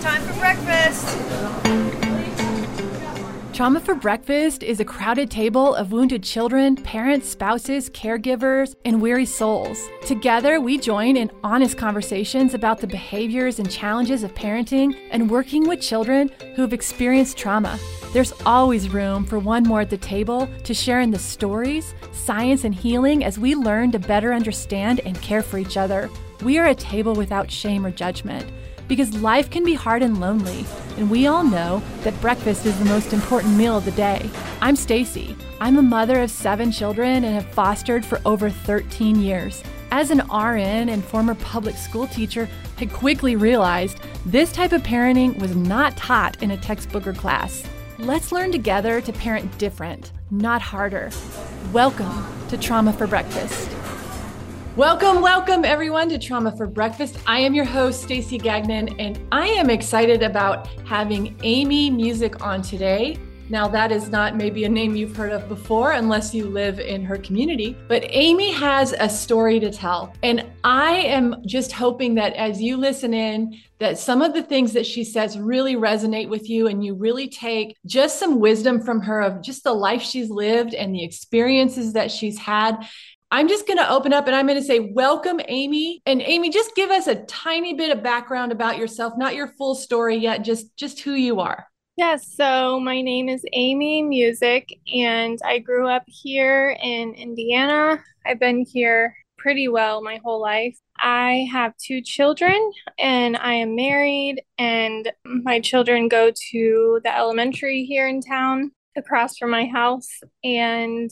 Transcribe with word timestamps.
Time 0.00 0.22
for 0.22 0.32
breakfast. 0.38 1.18
Trauma 3.52 3.80
for 3.80 3.94
Breakfast 3.94 4.62
is 4.62 4.80
a 4.80 4.84
crowded 4.86 5.30
table 5.30 5.74
of 5.74 5.92
wounded 5.92 6.22
children, 6.22 6.74
parents, 6.74 7.28
spouses, 7.28 7.90
caregivers, 7.90 8.74
and 8.86 9.02
weary 9.02 9.26
souls. 9.26 9.86
Together, 10.06 10.58
we 10.58 10.78
join 10.78 11.18
in 11.18 11.30
honest 11.44 11.76
conversations 11.76 12.54
about 12.54 12.78
the 12.80 12.86
behaviors 12.86 13.58
and 13.58 13.70
challenges 13.70 14.22
of 14.22 14.34
parenting 14.34 14.96
and 15.10 15.28
working 15.28 15.68
with 15.68 15.82
children 15.82 16.30
who 16.56 16.62
have 16.62 16.72
experienced 16.72 17.36
trauma. 17.36 17.78
There's 18.14 18.32
always 18.46 18.88
room 18.88 19.26
for 19.26 19.38
one 19.38 19.64
more 19.64 19.82
at 19.82 19.90
the 19.90 19.98
table 19.98 20.48
to 20.64 20.72
share 20.72 21.02
in 21.02 21.10
the 21.10 21.18
stories, 21.18 21.92
science, 22.12 22.64
and 22.64 22.74
healing 22.74 23.22
as 23.22 23.38
we 23.38 23.54
learn 23.54 23.92
to 23.92 23.98
better 23.98 24.32
understand 24.32 25.00
and 25.00 25.20
care 25.20 25.42
for 25.42 25.58
each 25.58 25.76
other. 25.76 26.08
We 26.42 26.56
are 26.56 26.68
a 26.68 26.74
table 26.74 27.12
without 27.12 27.50
shame 27.50 27.84
or 27.84 27.90
judgment 27.90 28.50
because 28.90 29.22
life 29.22 29.48
can 29.50 29.62
be 29.62 29.72
hard 29.72 30.02
and 30.02 30.18
lonely, 30.18 30.66
and 30.96 31.08
we 31.08 31.28
all 31.28 31.44
know 31.44 31.80
that 32.02 32.20
breakfast 32.20 32.66
is 32.66 32.76
the 32.80 32.84
most 32.86 33.12
important 33.12 33.56
meal 33.56 33.76
of 33.76 33.84
the 33.84 33.92
day. 33.92 34.28
I'm 34.60 34.74
Stacy. 34.74 35.36
I'm 35.60 35.78
a 35.78 35.82
mother 35.82 36.20
of 36.20 36.28
7 36.28 36.72
children 36.72 37.22
and 37.22 37.32
have 37.32 37.46
fostered 37.52 38.04
for 38.04 38.20
over 38.26 38.50
13 38.50 39.20
years. 39.20 39.62
As 39.92 40.10
an 40.10 40.18
RN 40.18 40.88
and 40.88 41.04
former 41.04 41.36
public 41.36 41.76
school 41.76 42.08
teacher, 42.08 42.48
I 42.80 42.86
quickly 42.86 43.36
realized 43.36 44.00
this 44.26 44.50
type 44.50 44.72
of 44.72 44.82
parenting 44.82 45.38
was 45.38 45.54
not 45.54 45.96
taught 45.96 46.42
in 46.42 46.50
a 46.50 46.56
textbook 46.56 47.06
or 47.06 47.12
class. 47.12 47.62
Let's 48.00 48.32
learn 48.32 48.50
together 48.50 49.00
to 49.02 49.12
parent 49.12 49.56
different, 49.56 50.10
not 50.32 50.62
harder. 50.62 51.10
Welcome 51.72 52.26
to 52.48 52.58
Trauma 52.58 52.92
for 52.92 53.06
Breakfast. 53.06 53.70
Welcome, 54.80 55.20
welcome 55.20 55.66
everyone 55.66 56.08
to 56.08 56.18
Trauma 56.18 56.56
for 56.56 56.66
Breakfast. 56.66 57.18
I 57.26 57.40
am 57.40 57.52
your 57.52 57.66
host, 57.66 58.02
Stacy 58.02 58.38
Gagnon, 58.38 58.98
and 58.98 59.20
I 59.30 59.46
am 59.48 59.68
excited 59.68 60.22
about 60.22 60.68
having 60.86 61.38
Amy 61.42 61.90
Music 61.90 62.42
on 62.42 62.62
today. 62.62 63.18
Now, 63.50 63.68
that 63.68 63.92
is 63.92 64.08
not 64.08 64.36
maybe 64.36 64.64
a 64.64 64.70
name 64.70 64.96
you've 64.96 65.14
heard 65.14 65.32
of 65.32 65.50
before 65.50 65.92
unless 65.92 66.32
you 66.32 66.46
live 66.46 66.80
in 66.80 67.04
her 67.04 67.18
community, 67.18 67.76
but 67.88 68.04
Amy 68.08 68.52
has 68.52 68.94
a 68.98 69.06
story 69.06 69.60
to 69.60 69.70
tell. 69.70 70.14
And 70.22 70.46
I 70.64 70.92
am 70.92 71.42
just 71.44 71.72
hoping 71.72 72.14
that 72.14 72.32
as 72.32 72.62
you 72.62 72.78
listen 72.78 73.12
in, 73.12 73.58
that 73.80 73.98
some 73.98 74.22
of 74.22 74.32
the 74.32 74.42
things 74.42 74.72
that 74.72 74.86
she 74.86 75.04
says 75.04 75.38
really 75.38 75.76
resonate 75.76 76.30
with 76.30 76.48
you 76.48 76.68
and 76.68 76.82
you 76.82 76.94
really 76.94 77.28
take 77.28 77.76
just 77.84 78.18
some 78.18 78.40
wisdom 78.40 78.80
from 78.80 79.02
her 79.02 79.20
of 79.20 79.42
just 79.42 79.62
the 79.62 79.74
life 79.74 80.00
she's 80.00 80.30
lived 80.30 80.72
and 80.72 80.94
the 80.94 81.04
experiences 81.04 81.92
that 81.92 82.10
she's 82.10 82.38
had 82.38 82.76
I'm 83.32 83.46
just 83.46 83.66
going 83.66 83.78
to 83.78 83.90
open 83.90 84.12
up 84.12 84.26
and 84.26 84.34
I'm 84.34 84.46
going 84.46 84.58
to 84.58 84.64
say, 84.64 84.80
Welcome, 84.80 85.40
Amy. 85.46 86.02
And 86.04 86.20
Amy, 86.20 86.50
just 86.50 86.74
give 86.74 86.90
us 86.90 87.06
a 87.06 87.22
tiny 87.26 87.74
bit 87.74 87.96
of 87.96 88.02
background 88.02 88.50
about 88.50 88.76
yourself, 88.76 89.14
not 89.16 89.34
your 89.36 89.46
full 89.46 89.74
story 89.74 90.16
yet, 90.16 90.42
just, 90.42 90.76
just 90.76 91.00
who 91.00 91.12
you 91.12 91.40
are. 91.40 91.66
Yes, 91.96 92.34
so 92.34 92.80
my 92.80 93.02
name 93.02 93.28
is 93.28 93.44
Amy 93.52 94.02
Music, 94.02 94.66
and 94.94 95.38
I 95.44 95.58
grew 95.58 95.86
up 95.86 96.04
here 96.06 96.76
in 96.82 97.12
Indiana. 97.12 98.02
I've 98.24 98.40
been 98.40 98.64
here 98.64 99.14
pretty 99.36 99.68
well 99.68 100.02
my 100.02 100.18
whole 100.24 100.40
life. 100.40 100.78
I 100.98 101.46
have 101.52 101.76
two 101.76 102.00
children, 102.00 102.72
and 102.98 103.36
I 103.36 103.54
am 103.54 103.76
married, 103.76 104.42
and 104.56 105.12
my 105.24 105.60
children 105.60 106.08
go 106.08 106.32
to 106.52 107.00
the 107.04 107.14
elementary 107.14 107.84
here 107.84 108.08
in 108.08 108.22
town 108.22 108.72
across 108.96 109.36
from 109.36 109.50
my 109.50 109.66
house, 109.66 110.08
and 110.42 111.10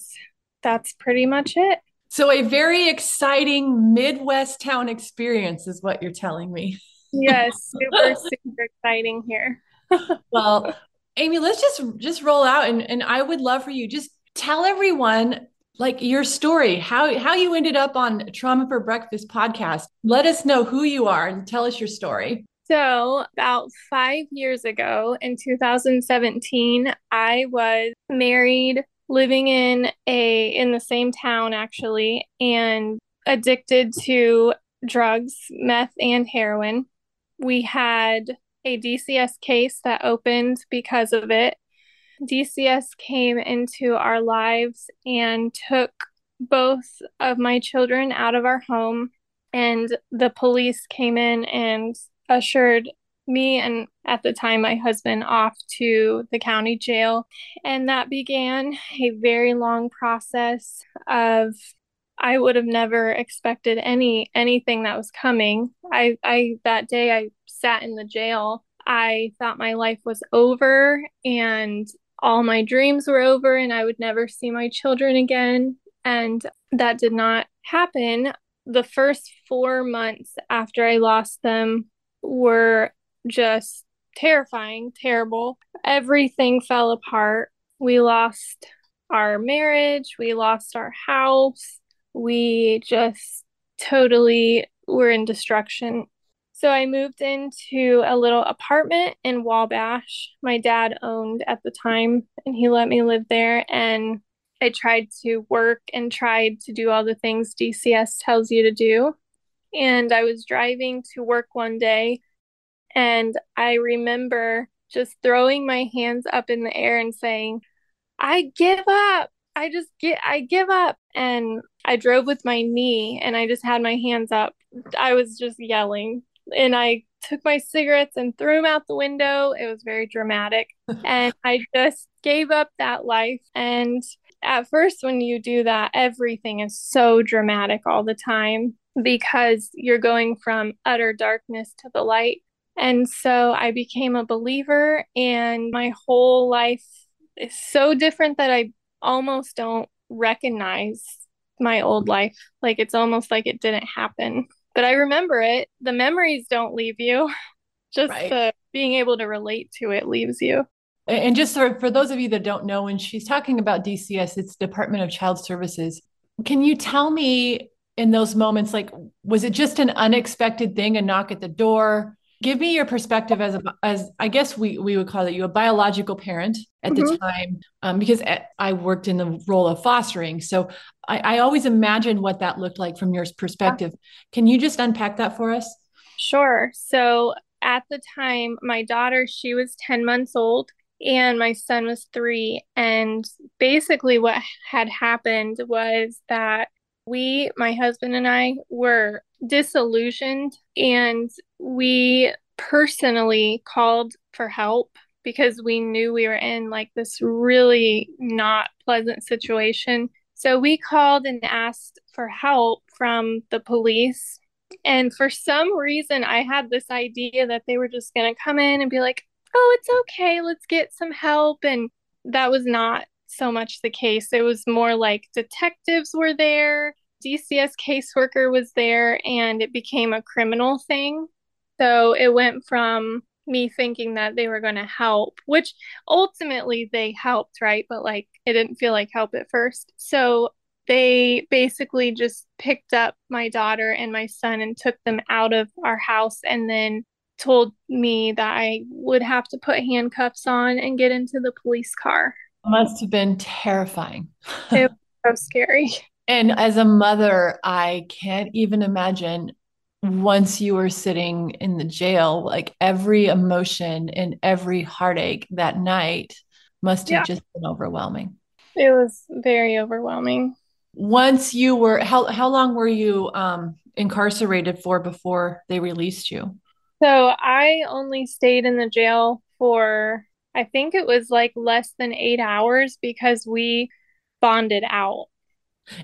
that's 0.63 0.95
pretty 0.95 1.27
much 1.27 1.53
it. 1.57 1.81
So, 2.09 2.31
a 2.31 2.43
very 2.43 2.89
exciting 2.89 3.95
Midwest 3.95 4.61
town 4.61 4.89
experience 4.89 5.67
is 5.67 5.83
what 5.83 6.03
you're 6.03 6.13
telling 6.13 6.53
me. 6.53 6.79
Yes, 7.13 7.73
super, 7.93 8.15
super 8.15 8.63
exciting 8.63 9.25
here. 9.29 9.63
well, 10.31 10.75
Amy, 11.17 11.39
let's 11.39 11.61
just 11.61 11.83
just 11.99 12.23
roll 12.23 12.45
out 12.45 12.69
and, 12.69 12.83
and 12.83 13.03
I 13.03 13.23
would 13.23 13.41
love 13.41 13.65
for 13.65 13.71
you 13.71 13.89
just 13.89 14.11
tell 14.35 14.65
everyone 14.65 15.47
like 15.79 16.03
your 16.03 16.25
story, 16.25 16.77
how 16.77 17.17
how 17.19 17.35
you 17.35 17.55
ended 17.55 17.77
up 17.77 17.97
on 17.97 18.31
Trauma 18.33 18.67
for 18.67 18.81
Breakfast 18.81 19.29
podcast. 19.29 19.85
Let 20.03 20.27
us 20.27 20.45
know 20.45 20.65
who 20.65 20.83
you 20.83 21.07
are 21.07 21.29
and 21.29 21.47
tell 21.47 21.65
us 21.65 21.79
your 21.79 21.89
story. 21.89 22.45
So, 22.65 23.25
about 23.33 23.71
five 23.89 24.27
years 24.31 24.65
ago 24.65 25.17
in 25.21 25.37
2017, 25.43 26.93
I 27.11 27.47
was 27.51 27.95
married 28.11 28.85
living 29.09 29.49
in 29.49 29.91
a 30.07 30.49
in 30.49 30.73
the 30.73 30.81
same 30.81 31.13
town 31.13 31.55
actually 31.55 32.27
and 32.41 32.99
addicted 33.27 33.93
to 34.03 34.55
drugs, 34.87 35.35
meth 35.51 35.93
and 36.01 36.27
heroin. 36.27 36.87
We 37.39 37.63
had 37.63 38.37
a 38.65 38.79
DCS 38.79 39.41
case 39.41 39.81
that 39.85 40.05
opened 40.05 40.65
because 40.71 41.13
of 41.13 41.31
it. 41.31 41.57
DCS 42.23 42.97
came 42.97 43.39
into 43.39 43.95
our 43.95 44.21
lives 44.21 44.91
and 45.07 45.55
took 45.69 45.93
both 46.41 47.01
of 47.21 47.39
my 47.39 47.61
children 47.61 48.13
out 48.13 48.35
of 48.35 48.45
our 48.45 48.61
home 48.61 49.11
and 49.53 49.97
the 50.11 50.31
police 50.31 50.87
came 50.87 51.17
in 51.17 51.45
and 51.45 51.97
assured 52.29 52.91
me 53.29 53.61
and 53.61 53.87
at 54.07 54.23
the 54.23 54.33
time 54.33 54.63
my 54.63 54.75
husband 54.75 55.23
off 55.23 55.57
to 55.77 56.27
the 56.33 56.39
county 56.39 56.79
jail 56.79 57.29
and 57.63 57.89
that 57.89 58.09
began 58.09 58.75
a 58.99 59.11
very 59.11 59.55
long 59.55 59.91
process 59.91 60.83
of 61.07 61.55
I 62.19 62.39
would 62.39 62.57
have 62.57 62.65
never 62.65 63.13
expected 63.13 63.79
any 63.79 64.31
anything 64.35 64.83
that 64.83 64.97
was 64.97 65.11
coming. 65.13 65.71
I 65.93 66.17
I 66.25 66.57
that 66.65 66.89
day 66.89 67.13
I 67.17 67.29
sat 67.47 67.85
in 67.85 67.95
the 67.95 68.05
jail. 68.05 68.65
I 68.87 69.33
thought 69.39 69.59
my 69.59 69.75
life 69.75 70.01
was 70.05 70.23
over 70.33 71.07
and 71.25 71.87
all 72.21 72.43
my 72.43 72.65
dreams 72.65 73.07
were 73.07 73.21
over 73.21 73.57
and 73.57 73.73
I 73.73 73.85
would 73.85 74.01
never 74.01 74.27
see 74.27 74.51
my 74.51 74.69
children 74.69 75.15
again 75.15 75.77
and 76.05 76.43
that 76.73 76.99
did 76.99 77.13
not 77.13 77.47
happen. 77.63 78.33
The 78.67 78.83
first 78.83 79.31
4 79.49 79.85
months 79.85 80.35
after 80.51 80.85
I 80.85 80.97
lost 80.97 81.41
them 81.43 81.91
were 82.23 82.93
just 83.27 83.85
terrifying, 84.17 84.93
terrible. 84.95 85.59
Everything 85.85 86.61
fell 86.61 86.91
apart. 86.91 87.51
We 87.79 88.01
lost 88.01 88.67
our 89.11 89.39
marriage, 89.39 90.17
we 90.19 90.35
lost 90.35 90.77
our 90.77 90.93
house, 91.07 91.81
we 92.13 92.83
just 92.85 93.45
totally 93.81 94.67
were 94.87 95.11
in 95.11 95.25
destruction. 95.25 96.07
So 96.53 96.69
I 96.69 96.87
moved 96.87 97.21
into 97.21 98.03
a 98.05 98.17
little 98.17 98.43
apartment 98.43 99.17
in 99.23 99.45
Wabash. 99.45 100.31
My 100.43 100.59
dad 100.59 100.99
owned 101.03 101.45
at 101.47 101.63
the 101.63 101.71
time, 101.71 102.27
and 102.45 102.55
he 102.55 102.69
let 102.69 102.89
me 102.89 103.03
live 103.03 103.23
there. 103.31 103.65
And 103.71 104.21
I 104.61 104.71
tried 104.71 105.09
to 105.23 105.47
work 105.49 105.83
and 105.95 106.11
tried 106.11 106.61
to 106.63 106.73
do 106.73 106.91
all 106.91 107.05
the 107.05 107.15
things 107.15 107.55
DCS 107.55 108.17
tells 108.19 108.51
you 108.51 108.65
to 108.65 108.73
do. 108.73 109.15
And 109.73 110.13
I 110.13 110.25
was 110.25 110.45
driving 110.45 111.05
to 111.15 111.23
work 111.23 111.49
one 111.53 111.79
day 111.79 112.23
and 112.95 113.35
I 113.57 113.75
remember 113.75 114.69
just 114.91 115.17
throwing 115.23 115.67
my 115.67 115.89
hands 115.95 116.25
up 116.33 116.51
in 116.51 116.65
the 116.65 116.77
air 116.77 116.99
and 116.99 117.15
saying, 117.15 117.61
I 118.19 118.53
give 118.57 118.85
up. 118.87 119.31
I 119.55 119.71
just 119.71 119.89
get, 120.01 120.19
I 120.25 120.41
give 120.41 120.71
up. 120.71 120.97
And 121.15 121.63
I 121.85 121.97
drove 121.97 122.27
with 122.27 122.45
my 122.45 122.63
knee 122.63 123.21
and 123.23 123.37
I 123.37 123.47
just 123.47 123.65
had 123.65 123.83
my 123.83 123.97
hands 123.97 124.33
up. 124.33 124.55
I 124.99 125.15
was 125.15 125.39
just 125.39 125.57
yelling 125.59 126.23
and 126.57 126.75
I 126.75 127.05
took 127.23 127.45
my 127.45 127.59
cigarettes 127.59 128.17
and 128.17 128.37
threw 128.37 128.57
them 128.57 128.67
out 128.67 128.87
the 128.87 128.95
window. 128.95 129.53
It 129.53 129.67
was 129.67 129.83
very 129.83 130.07
dramatic. 130.07 130.69
and 131.05 131.35
I 131.45 131.65
just 131.75 132.09
gave 132.23 132.51
up 132.51 132.71
that 132.79 133.05
life. 133.05 133.43
And 133.55 134.03
at 134.43 134.69
first, 134.69 134.99
when 135.03 135.21
you 135.21 135.41
do 135.41 135.65
that, 135.65 135.91
everything 135.95 136.61
is 136.61 136.79
so 136.79 137.23
dramatic 137.23 137.83
all 137.87 138.05
the 138.05 138.15
time 138.15 138.75
because 139.03 139.71
you're 139.75 139.99
going 139.99 140.37
from 140.37 140.75
utter 140.85 141.13
darkness 141.13 141.75
to 141.79 141.91
the 141.93 142.03
light. 142.03 142.43
And 142.79 143.09
so 143.09 143.53
I 143.53 143.73
became 143.73 144.15
a 144.17 144.25
believer, 144.25 145.05
and 145.17 145.71
my 145.73 145.93
whole 146.07 146.49
life 146.49 146.85
is 147.37 147.53
so 147.71 147.95
different 147.95 148.39
that 148.39 148.51
I 148.51 148.73
almost 149.03 149.57
don't 149.57 149.89
recognize 150.09 151.05
my 151.61 151.81
old 151.81 152.09
life. 152.09 152.37
Like 152.63 152.79
it's 152.79 152.95
almost 152.95 153.31
like 153.31 153.47
it 153.47 153.61
didn't 153.61 153.85
happen. 153.85 154.47
But 154.75 154.85
I 154.85 154.93
remember 154.93 155.41
it. 155.41 155.69
The 155.81 155.93
memories 155.93 156.47
don't 156.49 156.75
leave 156.75 156.97
you, 156.99 157.31
just 157.95 158.11
right. 158.11 158.31
the 158.31 158.53
being 158.73 158.95
able 158.95 159.19
to 159.19 159.25
relate 159.25 159.73
to 159.81 159.91
it 159.91 160.07
leaves 160.07 160.41
you. 160.41 160.65
And 161.07 161.35
just 161.35 161.55
for, 161.55 161.81
for 161.81 161.91
those 161.91 162.11
of 162.11 162.21
you 162.21 162.29
that 162.29 162.43
don't 162.43 162.67
know, 162.67 162.83
when 162.83 162.99
she's 162.99 163.27
talking 163.27 163.59
about 163.59 163.83
DCS, 163.83 164.37
it's 164.37 164.57
Department 164.57 165.03
of 165.03 165.11
Child 165.11 165.43
Services. 165.43 166.03
Can 166.45 166.63
you 166.63 166.77
tell 166.77 167.11
me 167.11 167.71
in 167.97 168.11
those 168.11 168.35
moments, 168.35 168.75
like, 168.75 168.91
was 169.25 169.43
it 169.43 169.55
just 169.55 169.79
an 169.79 169.89
unexpected 169.91 170.77
thing, 170.77 170.99
a 170.99 171.03
knock 171.03 171.33
at 171.33 171.41
the 171.41 171.49
door? 171.49 172.18
Give 172.43 172.59
me 172.59 172.75
your 172.75 172.85
perspective 172.85 173.41
as 173.41 173.55
a 173.55 173.63
as 173.83 174.11
i 174.19 174.29
guess 174.29 174.57
we 174.57 174.79
we 174.79 174.97
would 174.97 175.09
call 175.09 175.27
it 175.27 175.35
you 175.35 175.45
a 175.45 175.49
biological 175.49 176.17
parent 176.17 176.57
at 176.83 176.93
mm-hmm. 176.93 177.05
the 177.05 177.19
time 177.19 177.61
um, 177.83 177.99
because 177.99 178.23
i 178.59 178.73
worked 178.73 179.09
in 179.09 179.17
the 179.17 179.43
role 179.47 179.67
of 179.67 179.83
fostering 179.83 180.41
so 180.41 180.69
I, 181.07 181.19
I 181.19 181.39
always 181.39 181.67
imagined 181.67 182.21
what 182.21 182.41
that 182.41 182.59
looked 182.59 182.79
like 182.79 182.99
from 182.99 183.13
your 183.15 183.25
perspective 183.37 183.93
can 184.33 184.47
you 184.47 184.59
just 184.59 184.79
unpack 184.79 185.17
that 185.17 185.37
for 185.37 185.53
us 185.53 185.75
sure 186.17 186.71
so 186.75 187.35
at 187.63 187.85
the 187.91 188.01
time, 188.15 188.59
my 188.63 188.85
daughter, 188.85 189.27
she 189.27 189.55
was 189.55 189.77
10 189.87 190.05
months 190.05 190.37
old 190.37 190.71
and 191.05 191.39
my 191.39 191.53
son 191.53 191.87
was 191.87 192.09
three. 192.13 192.63
And 192.77 193.25
basically, 193.59 194.19
what 194.19 194.43
had 194.69 194.89
happened 194.89 195.59
was 195.67 196.21
that 196.29 196.69
we, 197.07 197.51
my 197.57 197.73
husband 197.73 198.15
and 198.15 198.29
I, 198.29 198.55
were 198.69 199.23
disillusioned 199.47 200.57
and 200.77 201.31
we 201.59 202.33
personally 202.57 203.63
called 203.65 204.13
for 204.33 204.49
help 204.49 204.91
because 205.25 205.61
we 205.63 205.81
knew 205.81 206.13
we 206.13 206.27
were 206.27 206.35
in 206.35 206.71
like 206.71 206.91
this 206.95 207.21
really 207.21 208.09
not 208.19 208.71
pleasant 208.85 209.23
situation. 209.23 210.09
So 210.35 210.59
we 210.59 210.79
called 210.79 211.27
and 211.27 211.45
asked 211.45 212.01
for 212.15 212.29
help 212.29 212.83
from 212.97 213.43
the 213.51 213.61
police. 213.61 214.39
And 214.85 215.15
for 215.15 215.31
some 215.31 215.77
reason, 215.77 216.25
I 216.25 216.43
had 216.43 216.71
this 216.71 216.91
idea 216.91 217.47
that 217.47 217.63
they 217.67 217.79
were 217.79 217.89
just 217.89 218.15
going 218.15 218.33
to 218.33 218.41
come 218.43 218.59
in 218.59 218.81
and 218.81 218.91
be 218.91 219.01
like, 219.01 219.25
oh, 219.55 219.77
it's 219.79 219.89
okay, 220.01 220.41
let's 220.41 220.67
get 220.67 220.93
some 220.93 221.13
help. 221.13 221.65
And 221.65 221.91
that 222.25 222.51
was 222.51 222.65
not 222.65 223.07
so 223.27 223.51
much 223.51 223.81
the 223.83 223.91
case. 223.91 224.33
It 224.33 224.43
was 224.43 224.65
more 224.67 224.95
like 224.95 225.29
detectives 225.35 226.11
were 226.15 226.35
there, 226.35 226.95
DCS 227.25 227.73
caseworker 227.85 228.51
was 228.51 228.73
there, 228.75 229.21
and 229.27 229.63
it 229.63 229.73
became 229.73 230.13
a 230.13 230.23
criminal 230.23 230.79
thing. 230.87 231.27
So 231.81 232.13
it 232.13 232.33
went 232.33 232.65
from 232.67 233.23
me 233.47 233.69
thinking 233.69 234.15
that 234.15 234.37
they 234.37 234.49
were 234.49 234.61
going 234.61 234.75
to 234.75 234.85
help, 234.85 235.39
which 235.47 235.75
ultimately 236.07 236.89
they 236.93 237.13
helped, 237.13 237.61
right? 237.61 237.87
But 237.89 238.05
like 238.05 238.29
it 238.45 238.53
didn't 238.53 238.77
feel 238.77 238.93
like 238.93 239.11
help 239.13 239.35
at 239.35 239.51
first. 239.51 239.93
So 239.97 240.51
they 240.87 241.47
basically 241.51 242.13
just 242.13 242.47
picked 242.59 242.93
up 242.93 243.15
my 243.29 243.49
daughter 243.49 243.93
and 243.93 244.13
my 244.13 244.27
son 244.27 244.61
and 244.61 244.77
took 244.77 244.97
them 245.05 245.21
out 245.29 245.53
of 245.53 245.69
our 245.85 245.99
house 245.99 246.41
and 246.45 246.69
then 246.69 247.05
told 247.39 247.73
me 247.89 248.33
that 248.33 248.57
I 248.57 248.83
would 248.91 249.23
have 249.23 249.45
to 249.49 249.59
put 249.59 249.79
handcuffs 249.79 250.47
on 250.47 250.79
and 250.79 250.99
get 250.99 251.13
into 251.13 251.41
the 251.41 251.53
police 251.63 251.95
car. 251.95 252.35
Must 252.67 253.01
have 253.01 253.11
been 253.11 253.37
terrifying. 253.37 254.29
it 254.73 254.91
was 255.25 255.39
so 255.39 255.47
scary. 255.47 255.91
And 256.27 256.53
as 256.53 256.77
a 256.77 256.85
mother, 256.85 257.59
I 257.65 258.07
can't 258.09 258.51
even 258.55 258.83
imagine 258.83 259.53
once 260.03 260.61
you 260.61 260.75
were 260.75 260.91
sitting 260.91 261.51
in 261.51 261.77
the 261.77 261.85
jail, 261.85 262.45
like 262.45 262.75
every 262.81 263.27
emotion 263.27 264.09
and 264.11 264.37
every 264.43 264.83
heartache 264.83 265.47
that 265.51 265.79
night 265.79 266.37
must 266.83 267.09
have 267.09 267.21
yeah. 267.21 267.25
just 267.25 267.43
been 267.55 267.67
overwhelming. 267.67 268.37
It 268.77 268.91
was 268.91 269.25
very 269.29 269.79
overwhelming. 269.79 270.55
Once 270.95 271.55
you 271.55 271.77
were 271.77 271.99
how 271.99 272.25
how 272.27 272.49
long 272.49 272.75
were 272.75 272.89
you 272.89 273.31
um 273.35 273.77
incarcerated 273.97 274.79
for 274.79 275.01
before 275.01 275.63
they 275.69 275.81
released 275.81 276.31
you? 276.31 276.57
So 277.03 277.09
I 277.09 277.83
only 277.89 278.27
stayed 278.27 278.65
in 278.65 278.77
the 278.77 278.89
jail 278.89 279.43
for 279.59 280.25
I 280.55 280.65
think 280.65 280.95
it 280.95 281.07
was 281.07 281.31
like 281.31 281.53
less 281.55 281.93
than 281.99 282.13
8 282.13 282.41
hours 282.41 282.99
because 283.01 283.47
we 283.47 283.91
bonded 284.41 284.85
out. 284.89 285.27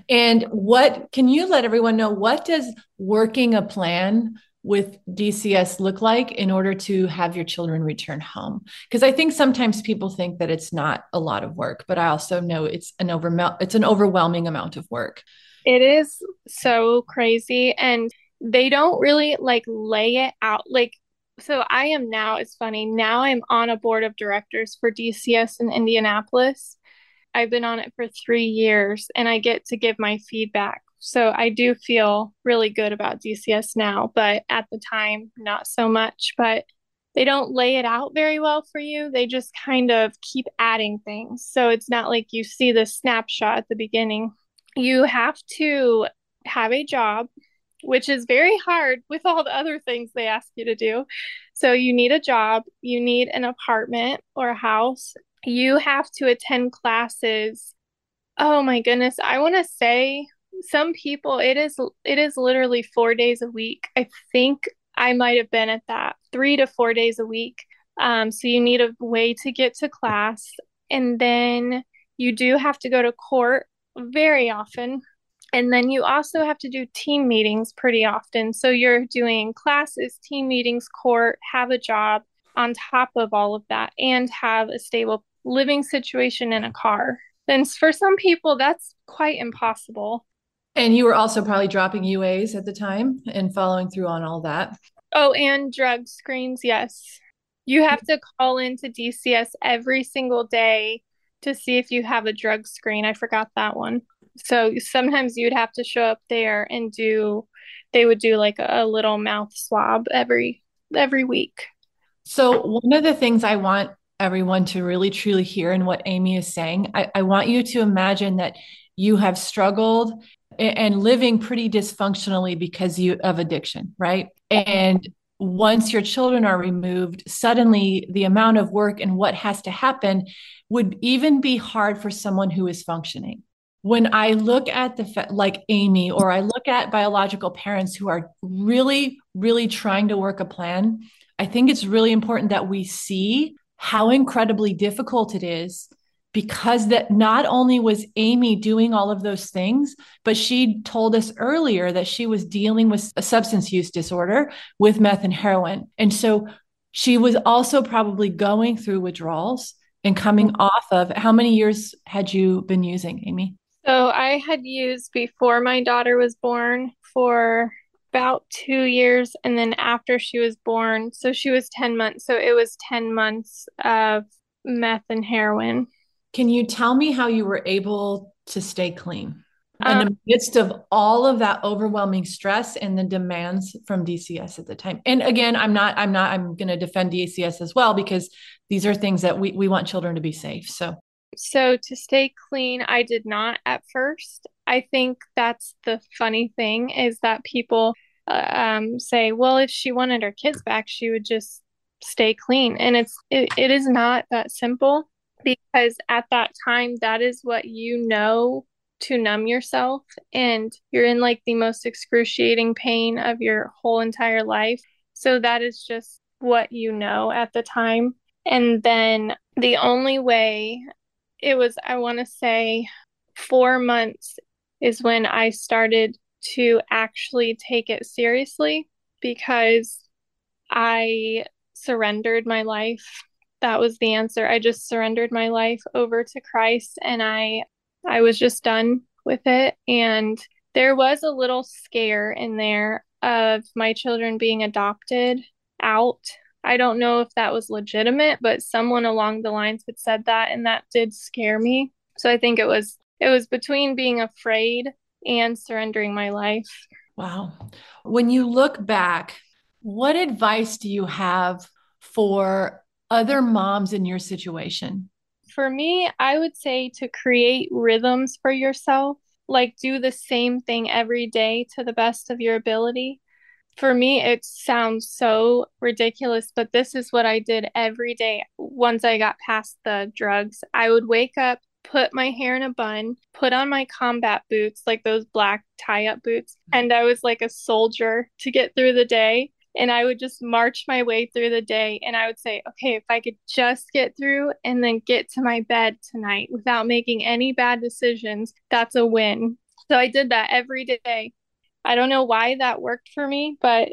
And 0.09 0.43
what 0.51 1.11
can 1.11 1.27
you 1.27 1.47
let 1.47 1.65
everyone 1.65 1.97
know 1.97 2.09
what 2.09 2.45
does 2.45 2.73
working 2.97 3.53
a 3.53 3.61
plan 3.61 4.35
with 4.63 4.97
DCS 5.07 5.79
look 5.79 6.01
like 6.01 6.31
in 6.31 6.49
order 6.49 6.73
to 6.73 7.05
have 7.05 7.35
your 7.35 7.45
children 7.45 7.83
return 7.83 8.19
home? 8.19 8.65
Because 8.89 9.03
I 9.03 9.11
think 9.11 9.31
sometimes 9.31 9.81
people 9.81 10.09
think 10.09 10.39
that 10.39 10.49
it's 10.49 10.73
not 10.73 11.03
a 11.13 11.19
lot 11.19 11.43
of 11.43 11.55
work, 11.55 11.85
but 11.87 11.99
I 11.99 12.07
also 12.07 12.39
know 12.39 12.65
it's 12.65 12.93
an 12.99 13.09
over 13.11 13.57
it's 13.61 13.75
an 13.75 13.85
overwhelming 13.85 14.47
amount 14.47 14.75
of 14.75 14.87
work. 14.89 15.23
It 15.65 15.81
is 15.81 16.17
so 16.47 17.03
crazy 17.03 17.73
and 17.73 18.11
they 18.41 18.69
don't 18.69 18.99
really 18.99 19.37
like 19.39 19.63
lay 19.67 20.15
it 20.17 20.33
out 20.41 20.63
like 20.67 20.93
so 21.39 21.63
I 21.67 21.87
am 21.87 22.09
now 22.09 22.37
it's 22.37 22.55
funny 22.55 22.85
now 22.85 23.21
I'm 23.21 23.41
on 23.49 23.69
a 23.69 23.77
board 23.77 24.03
of 24.03 24.15
directors 24.15 24.77
for 24.79 24.91
DCS 24.91 25.59
in 25.59 25.71
Indianapolis 25.71 26.77
I've 27.35 27.49
been 27.49 27.65
on 27.65 27.79
it 27.79 27.91
for 27.97 28.07
three 28.07 28.45
years 28.45 29.09
and 29.13 29.27
I 29.27 29.39
get 29.39 29.65
to 29.65 29.77
give 29.77 29.99
my 29.99 30.19
feedback. 30.29 30.81
So 30.99 31.33
I 31.35 31.49
do 31.49 31.75
feel 31.75 32.33
really 32.45 32.69
good 32.69 32.93
about 32.93 33.21
DCS 33.21 33.75
now, 33.75 34.11
but 34.15 34.43
at 34.49 34.65
the 34.71 34.79
time, 34.79 35.31
not 35.37 35.67
so 35.67 35.89
much. 35.89 36.33
But 36.37 36.63
they 37.13 37.25
don't 37.25 37.51
lay 37.51 37.75
it 37.75 37.85
out 37.85 38.11
very 38.15 38.39
well 38.39 38.63
for 38.71 38.79
you. 38.79 39.11
They 39.11 39.27
just 39.27 39.51
kind 39.65 39.91
of 39.91 40.13
keep 40.21 40.47
adding 40.57 40.99
things. 41.03 41.45
So 41.49 41.69
it's 41.69 41.89
not 41.89 42.09
like 42.09 42.27
you 42.31 42.43
see 42.43 42.71
the 42.71 42.85
snapshot 42.85 43.59
at 43.59 43.67
the 43.69 43.75
beginning. 43.75 44.31
You 44.75 45.03
have 45.03 45.37
to 45.57 46.07
have 46.45 46.71
a 46.71 46.85
job, 46.85 47.27
which 47.83 48.07
is 48.07 48.25
very 48.27 48.57
hard 48.59 48.99
with 49.09 49.21
all 49.25 49.43
the 49.43 49.55
other 49.55 49.79
things 49.79 50.11
they 50.13 50.27
ask 50.27 50.47
you 50.55 50.65
to 50.65 50.75
do. 50.75 51.05
So 51.53 51.73
you 51.73 51.93
need 51.93 52.11
a 52.11 52.19
job, 52.19 52.63
you 52.81 53.01
need 53.01 53.29
an 53.29 53.43
apartment 53.43 54.21
or 54.35 54.49
a 54.49 54.55
house, 54.55 55.13
you 55.45 55.77
have 55.77 56.09
to 56.17 56.27
attend 56.27 56.71
classes. 56.71 57.73
Oh 58.37 58.61
my 58.61 58.81
goodness, 58.81 59.15
I 59.23 59.39
want 59.39 59.55
to 59.55 59.63
say 59.63 60.27
some 60.61 60.93
people 60.93 61.39
it 61.39 61.57
is 61.57 61.77
it 62.03 62.17
is 62.17 62.37
literally 62.37 62.83
4 62.83 63.15
days 63.15 63.41
a 63.41 63.47
week. 63.47 63.87
I 63.95 64.07
think 64.31 64.69
I 64.97 65.13
might 65.13 65.37
have 65.37 65.51
been 65.51 65.69
at 65.69 65.83
that 65.87 66.15
3 66.31 66.57
to 66.57 66.67
4 66.67 66.93
days 66.93 67.19
a 67.19 67.25
week. 67.25 67.65
Um, 67.99 68.31
so 68.31 68.47
you 68.47 68.59
need 68.61 68.81
a 68.81 68.95
way 68.99 69.33
to 69.35 69.51
get 69.51 69.75
to 69.75 69.89
class 69.89 70.51
and 70.89 71.19
then 71.19 71.83
you 72.17 72.35
do 72.35 72.57
have 72.57 72.77
to 72.79 72.89
go 72.89 73.01
to 73.01 73.11
court 73.11 73.67
very 73.97 74.49
often. 74.49 75.01
And 75.53 75.71
then 75.71 75.89
you 75.89 76.03
also 76.03 76.43
have 76.43 76.57
to 76.59 76.69
do 76.69 76.85
team 76.93 77.27
meetings 77.27 77.71
pretty 77.73 78.03
often. 78.03 78.53
So 78.53 78.69
you're 78.69 79.05
doing 79.05 79.53
classes, 79.53 80.19
team 80.23 80.47
meetings, 80.47 80.87
court, 80.87 81.39
have 81.53 81.71
a 81.71 81.77
job 81.77 82.23
on 82.57 82.73
top 82.73 83.09
of 83.15 83.33
all 83.33 83.55
of 83.55 83.63
that, 83.69 83.91
and 83.99 84.29
have 84.29 84.69
a 84.69 84.79
stable 84.79 85.23
living 85.45 85.83
situation 85.83 86.51
in 86.51 86.63
a 86.63 86.73
car. 86.73 87.19
Then 87.47 87.63
for 87.63 87.91
some 87.91 88.15
people, 88.17 88.57
that's 88.57 88.95
quite 89.05 89.37
impossible. 89.37 90.25
And 90.75 90.95
you 90.95 91.05
were 91.05 91.15
also 91.15 91.43
probably 91.43 91.67
dropping 91.69 92.03
UAs 92.03 92.55
at 92.55 92.65
the 92.65 92.73
time 92.73 93.21
and 93.27 93.53
following 93.53 93.89
through 93.89 94.07
on 94.07 94.23
all 94.23 94.41
that. 94.41 94.77
Oh, 95.13 95.31
and 95.31 95.71
drug 95.71 96.07
screens, 96.07 96.61
yes. 96.63 97.19
You 97.65 97.83
have 97.87 98.01
to 98.07 98.19
call 98.37 98.57
into 98.57 98.89
DCS 98.89 99.49
every 99.63 100.03
single 100.03 100.43
day 100.43 101.01
to 101.43 101.55
see 101.55 101.77
if 101.77 101.91
you 101.91 102.03
have 102.03 102.25
a 102.25 102.33
drug 102.33 102.67
screen. 102.67 103.05
I 103.05 103.13
forgot 103.13 103.49
that 103.55 103.77
one. 103.77 104.01
So 104.37 104.73
sometimes 104.79 105.37
you'd 105.37 105.53
have 105.53 105.71
to 105.73 105.83
show 105.83 106.03
up 106.03 106.19
there 106.29 106.67
and 106.69 106.91
do 106.91 107.47
they 107.93 108.05
would 108.05 108.19
do 108.19 108.35
like 108.35 108.57
a 108.59 108.85
little 108.85 109.17
mouth 109.17 109.55
swab 109.55 110.07
every 110.11 110.61
every 110.93 111.23
week. 111.23 111.67
So 112.25 112.79
one 112.81 112.93
of 112.93 113.03
the 113.03 113.13
things 113.13 113.43
I 113.43 113.55
want 113.55 113.91
everyone 114.19 114.65
to 114.65 114.83
really 114.83 115.09
truly 115.09 115.43
hear 115.43 115.71
in 115.71 115.85
what 115.85 116.03
Amy 116.05 116.37
is 116.37 116.53
saying. 116.53 116.91
I, 116.93 117.11
I 117.13 117.21
want 117.23 117.47
you 117.47 117.63
to 117.63 117.81
imagine 117.81 118.37
that 118.37 118.55
you 118.95 119.17
have 119.17 119.37
struggled 119.37 120.23
and 120.57 121.01
living 121.01 121.39
pretty 121.39 121.69
dysfunctionally 121.69 122.57
because 122.57 122.97
you 122.97 123.19
of 123.23 123.39
addiction, 123.39 123.93
right? 123.97 124.29
And 124.49 125.05
once 125.37 125.91
your 125.91 126.01
children 126.01 126.45
are 126.45 126.57
removed, 126.57 127.23
suddenly 127.27 128.07
the 128.11 128.23
amount 128.23 128.57
of 128.57 128.71
work 128.71 129.01
and 129.01 129.17
what 129.17 129.33
has 129.33 129.61
to 129.63 129.71
happen 129.71 130.27
would 130.69 130.97
even 131.01 131.41
be 131.41 131.57
hard 131.57 132.01
for 132.01 132.09
someone 132.09 132.49
who 132.49 132.67
is 132.67 132.83
functioning. 132.83 133.43
When 133.81 134.13
I 134.13 134.31
look 134.31 134.69
at 134.69 134.95
the 134.95 135.27
like 135.29 135.61
Amy, 135.69 136.09
or 136.09 136.31
I 136.31 136.39
look 136.39 136.67
at 136.67 136.89
biological 136.89 137.51
parents 137.51 137.95
who 137.95 138.09
are 138.09 138.31
really, 138.41 139.19
really 139.35 139.67
trying 139.67 140.07
to 140.07 140.17
work 140.17 140.39
a 140.39 140.45
plan, 140.45 141.01
I 141.37 141.45
think 141.45 141.69
it's 141.69 141.85
really 141.85 142.11
important 142.11 142.49
that 142.49 142.67
we 142.67 142.85
see 142.85 143.55
how 143.77 144.09
incredibly 144.09 144.73
difficult 144.73 145.35
it 145.35 145.43
is 145.43 145.89
because 146.33 146.89
that 146.89 147.09
not 147.11 147.45
only 147.45 147.79
was 147.79 148.05
Amy 148.17 148.57
doing 148.57 148.93
all 148.93 149.09
of 149.09 149.23
those 149.23 149.49
things, 149.51 149.95
but 150.25 150.35
she 150.35 150.81
told 150.81 151.15
us 151.15 151.31
earlier 151.37 151.91
that 151.91 152.07
she 152.07 152.27
was 152.27 152.43
dealing 152.45 152.89
with 152.89 153.13
a 153.15 153.21
substance 153.21 153.71
use 153.71 153.89
disorder 153.89 154.51
with 154.77 154.99
meth 154.99 155.23
and 155.23 155.33
heroin. 155.33 155.89
And 155.97 156.13
so 156.13 156.47
she 156.91 157.17
was 157.17 157.37
also 157.45 157.81
probably 157.81 158.27
going 158.27 158.75
through 158.75 158.99
withdrawals 158.99 159.75
and 160.03 160.15
coming 160.15 160.55
off 160.59 160.85
of 160.91 161.09
how 161.11 161.31
many 161.31 161.55
years 161.55 161.95
had 162.05 162.33
you 162.33 162.63
been 162.63 162.83
using, 162.83 163.23
Amy? 163.27 163.55
So 163.85 164.09
I 164.09 164.37
had 164.45 164.65
used 164.65 165.11
before 165.13 165.61
my 165.61 165.83
daughter 165.83 166.17
was 166.17 166.35
born 166.35 166.91
for 167.13 167.71
about 168.15 168.45
two 168.49 168.83
years. 168.83 169.35
And 169.43 169.57
then 169.57 169.73
after 169.73 170.19
she 170.19 170.39
was 170.39 170.55
born, 170.55 171.11
so 171.11 171.33
she 171.33 171.51
was 171.51 171.67
10 171.73 171.97
months. 171.97 172.25
So 172.25 172.37
it 172.37 172.55
was 172.55 172.77
10 172.87 173.13
months 173.13 173.67
of 173.83 174.23
meth 174.63 175.03
and 175.09 175.23
heroin. 175.23 175.87
Can 176.31 176.47
you 176.47 176.65
tell 176.65 176.95
me 176.95 177.11
how 177.11 177.27
you 177.27 177.43
were 177.43 177.61
able 177.65 178.33
to 178.47 178.61
stay 178.61 178.91
clean? 178.91 179.41
in 179.85 179.99
the 179.99 180.05
um, 180.05 180.17
midst 180.25 180.55
of 180.55 180.71
all 180.89 181.25
of 181.25 181.39
that 181.39 181.61
overwhelming 181.61 182.23
stress 182.23 182.77
and 182.77 182.97
the 182.97 183.03
demands 183.03 183.75
from 183.85 184.05
DCS 184.05 184.57
at 184.57 184.65
the 184.65 184.73
time. 184.73 185.01
And 185.05 185.21
again, 185.21 185.57
I'm 185.57 185.73
not, 185.73 185.97
I'm 185.97 186.13
not, 186.13 186.31
I'm 186.31 186.55
going 186.55 186.69
to 186.69 186.77
defend 186.77 187.11
DCS 187.11 187.59
as 187.59 187.75
well 187.75 187.93
because 187.93 188.29
these 188.69 188.85
are 188.85 188.93
things 188.93 189.23
that 189.23 189.37
we, 189.37 189.51
we 189.51 189.67
want 189.67 189.85
children 189.85 190.15
to 190.15 190.21
be 190.21 190.31
safe. 190.31 190.69
So, 190.69 190.95
so 191.35 191.75
to 191.75 191.95
stay 191.97 192.33
clean, 192.47 192.83
I 192.83 193.03
did 193.03 193.25
not 193.25 193.59
at 193.65 193.83
first. 193.91 194.47
I 194.65 194.87
think 194.91 195.17
that's 195.35 195.75
the 195.83 195.99
funny 196.17 196.53
thing 196.55 196.91
is 196.91 197.19
that 197.21 197.43
people 197.43 197.95
um, 198.27 198.99
say, 198.99 199.31
well, 199.31 199.57
if 199.57 199.69
she 199.69 199.91
wanted 199.91 200.23
her 200.23 200.31
kids 200.31 200.61
back, 200.63 200.85
she 200.87 201.09
would 201.09 201.25
just 201.25 201.61
stay 202.03 202.33
clean. 202.33 202.77
And 202.77 202.95
it's 202.95 203.15
it, 203.29 203.49
it 203.57 203.71
is 203.71 203.87
not 203.87 204.25
that 204.31 204.51
simple 204.51 205.09
because 205.43 205.97
at 206.09 206.25
that 206.31 206.51
time 206.65 206.95
that 207.01 207.21
is 207.21 207.41
what 207.43 207.65
you 207.65 208.07
know 208.07 208.65
to 209.01 209.17
numb 209.17 209.45
yourself 209.45 210.03
and 210.33 210.71
you're 210.91 211.05
in 211.05 211.19
like 211.19 211.41
the 211.45 211.53
most 211.53 211.85
excruciating 211.85 212.73
pain 212.73 213.19
of 213.19 213.41
your 213.41 213.71
whole 213.81 213.99
entire 213.99 214.43
life. 214.43 214.81
So 215.13 215.39
that 215.39 215.61
is 215.61 215.83
just 215.83 216.19
what 216.39 216.71
you 216.71 216.91
know 216.91 217.31
at 217.31 217.53
the 217.53 217.63
time. 217.63 218.15
And 218.45 218.81
then 218.83 219.35
the 219.57 219.77
only 219.77 220.19
way 220.19 220.81
it 221.41 221.55
was, 221.55 221.77
I 221.83 221.97
want 221.97 222.19
to 222.19 222.25
say, 222.25 222.87
four 223.35 223.79
months 223.79 224.39
is 224.81 225.01
when 225.01 225.25
I 225.25 225.49
started 225.49 226.17
to 226.53 226.81
actually 226.89 227.57
take 227.67 227.89
it 227.89 228.05
seriously 228.05 228.87
because 229.21 229.99
I 230.69 231.45
surrendered 231.73 232.45
my 232.45 232.63
life. 232.63 233.23
That 233.61 233.79
was 233.79 233.97
the 233.97 234.13
answer. 234.13 234.47
I 234.47 234.59
just 234.59 234.87
surrendered 234.87 235.31
my 235.31 235.49
life 235.49 235.81
over 235.93 236.23
to 236.23 236.41
Christ 236.41 236.99
and 237.01 237.21
I 237.23 237.63
I 238.07 238.21
was 238.21 238.37
just 238.37 238.63
done 238.63 239.01
with 239.25 239.41
it 239.45 239.75
and 239.87 240.37
there 240.75 240.95
was 240.95 241.23
a 241.23 241.31
little 241.31 241.63
scare 241.63 242.31
in 242.31 242.57
there 242.57 243.03
of 243.23 243.63
my 243.75 243.93
children 243.93 244.37
being 244.37 244.61
adopted 244.61 245.39
out. 245.81 246.19
I 246.63 246.77
don't 246.77 246.99
know 246.99 247.21
if 247.21 247.29
that 247.35 247.53
was 247.53 247.69
legitimate, 247.69 248.39
but 248.41 248.61
someone 248.61 249.05
along 249.05 249.41
the 249.41 249.51
lines 249.51 249.83
had 249.87 249.97
said 249.97 250.25
that 250.25 250.51
and 250.51 250.65
that 250.65 250.83
did 250.93 251.13
scare 251.13 251.57
me. 251.57 251.93
So 252.17 252.29
I 252.29 252.37
think 252.37 252.59
it 252.59 252.67
was 252.67 252.99
it 253.19 253.29
was 253.29 253.47
between 253.47 253.95
being 253.95 254.21
afraid 254.21 254.91
and 255.25 255.57
surrendering 255.57 256.13
my 256.13 256.29
life. 256.29 256.87
Wow. 257.17 257.53
When 258.03 258.29
you 258.29 258.49
look 258.49 258.83
back, 258.85 259.39
what 259.81 260.15
advice 260.15 260.77
do 260.77 260.89
you 260.89 261.05
have 261.05 261.67
for 261.99 262.83
other 263.09 263.41
moms 263.41 263.93
in 263.93 264.05
your 264.05 264.19
situation? 264.19 265.09
For 265.53 265.69
me, 265.69 266.09
I 266.19 266.37
would 266.37 266.57
say 266.57 266.91
to 266.95 267.07
create 267.07 267.69
rhythms 267.71 268.37
for 268.41 268.51
yourself, 268.51 269.17
like 269.47 269.75
do 269.81 269.99
the 269.99 270.11
same 270.11 270.59
thing 270.59 270.89
every 270.89 271.27
day 271.27 271.67
to 271.75 271.83
the 271.83 271.93
best 271.93 272.29
of 272.29 272.41
your 272.41 272.55
ability. 272.55 273.21
For 273.77 273.93
me, 273.93 274.21
it 274.21 274.43
sounds 274.43 275.09
so 275.09 275.67
ridiculous, 275.81 276.51
but 276.55 276.71
this 276.71 276.95
is 276.95 277.11
what 277.11 277.25
I 277.25 277.39
did 277.39 277.67
every 277.75 278.15
day 278.15 278.43
once 278.57 279.03
I 279.03 279.17
got 279.17 279.35
past 279.45 279.77
the 279.83 280.11
drugs. 280.15 280.63
I 280.73 280.89
would 280.89 281.07
wake 281.07 281.37
up, 281.37 281.59
put 281.91 282.13
my 282.13 282.31
hair 282.31 282.55
in 282.55 282.63
a 282.63 282.73
bun, 282.73 283.15
put 283.33 283.53
on 283.53 283.69
my 283.69 283.85
combat 283.85 284.43
boots, 284.49 284.81
like 284.85 285.03
those 285.03 285.25
black 285.25 285.63
tie 285.79 286.07
up 286.07 286.21
boots, 286.23 286.53
mm-hmm. 286.53 286.79
and 286.79 286.93
I 286.93 287.03
was 287.03 287.23
like 287.23 287.41
a 287.41 287.49
soldier 287.49 288.29
to 288.39 288.51
get 288.51 288.75
through 288.75 288.93
the 288.93 289.05
day 289.05 289.51
and 289.77 289.91
I 289.91 290.05
would 290.05 290.19
just 290.19 290.41
march 290.41 290.85
my 290.87 291.03
way 291.03 291.25
through 291.25 291.49
the 291.49 291.61
day 291.61 291.99
and 292.03 292.15
I 292.15 292.27
would 292.27 292.39
say, 292.39 292.61
okay, 292.67 292.95
if 292.95 293.03
I 293.09 293.19
could 293.19 293.35
just 293.47 293.91
get 293.91 294.15
through 294.17 294.53
and 294.63 294.83
then 294.83 295.01
get 295.05 295.29
to 295.31 295.41
my 295.41 295.61
bed 295.61 295.97
tonight 296.11 296.49
without 296.51 296.87
making 296.87 297.25
any 297.25 297.51
bad 297.51 297.81
decisions, 297.81 298.53
that's 298.69 298.95
a 298.95 299.05
win. 299.05 299.57
So 299.89 299.97
I 299.97 300.07
did 300.07 300.29
that 300.29 300.49
every 300.51 300.85
day. 300.85 301.33
I 301.83 301.95
don't 301.95 302.09
know 302.09 302.23
why 302.23 302.55
that 302.59 302.81
worked 302.81 303.09
for 303.13 303.27
me, 303.27 303.57
but 303.61 303.89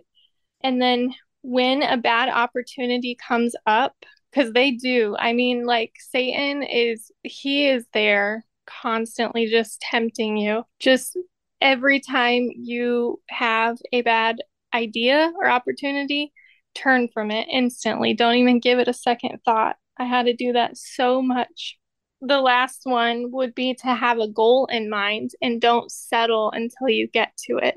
and 0.63 0.81
then 0.81 1.15
when 1.43 1.83
a 1.83 1.97
bad 1.97 2.29
opportunity 2.29 3.17
comes 3.17 3.55
up, 3.67 3.95
because 4.33 4.53
they 4.53 4.73
do, 4.73 5.17
I 5.19 5.33
mean, 5.33 5.67
like 5.67 5.93
Satan 5.99 6.63
is, 6.63 7.11
he 7.23 7.69
is 7.69 7.87
there 7.93 8.45
constantly 8.67 9.47
just 9.47 9.81
tempting 9.81 10.37
you. 10.37 10.65
Just 10.81 11.17
every 11.61 12.01
time 12.01 12.49
you 12.55 13.21
have 13.29 13.79
a 13.93 14.03
bad 14.03 14.43
idea 14.75 15.33
or 15.39 15.49
opportunity, 15.49 16.33
turn 16.75 17.09
from 17.13 17.31
it 17.31 17.47
instantly. 17.51 18.15
Don't 18.15 18.37
even 18.37 18.61
give 18.61 18.79
it 18.79 18.89
a 18.89 18.95
second 18.95 19.39
thought. 19.45 19.77
I 19.99 20.05
had 20.05 20.27
to 20.27 20.35
do 20.35 20.53
that 20.53 20.77
so 20.77 21.21
much. 21.21 21.79
The 22.23 22.41
last 22.41 22.83
one 22.85 23.33
would 23.33 23.55
be 23.55 23.75
to 23.75 23.89
have 23.89 24.19
a 24.19 24.29
goal 24.29 24.67
in 24.71 24.89
mind 24.89 25.33
and 25.43 25.61
don't 25.61 25.91
settle 25.91 26.51
until 26.53 26.89
you 26.89 27.09
get 27.09 27.37
to 27.49 27.59
it. 27.59 27.75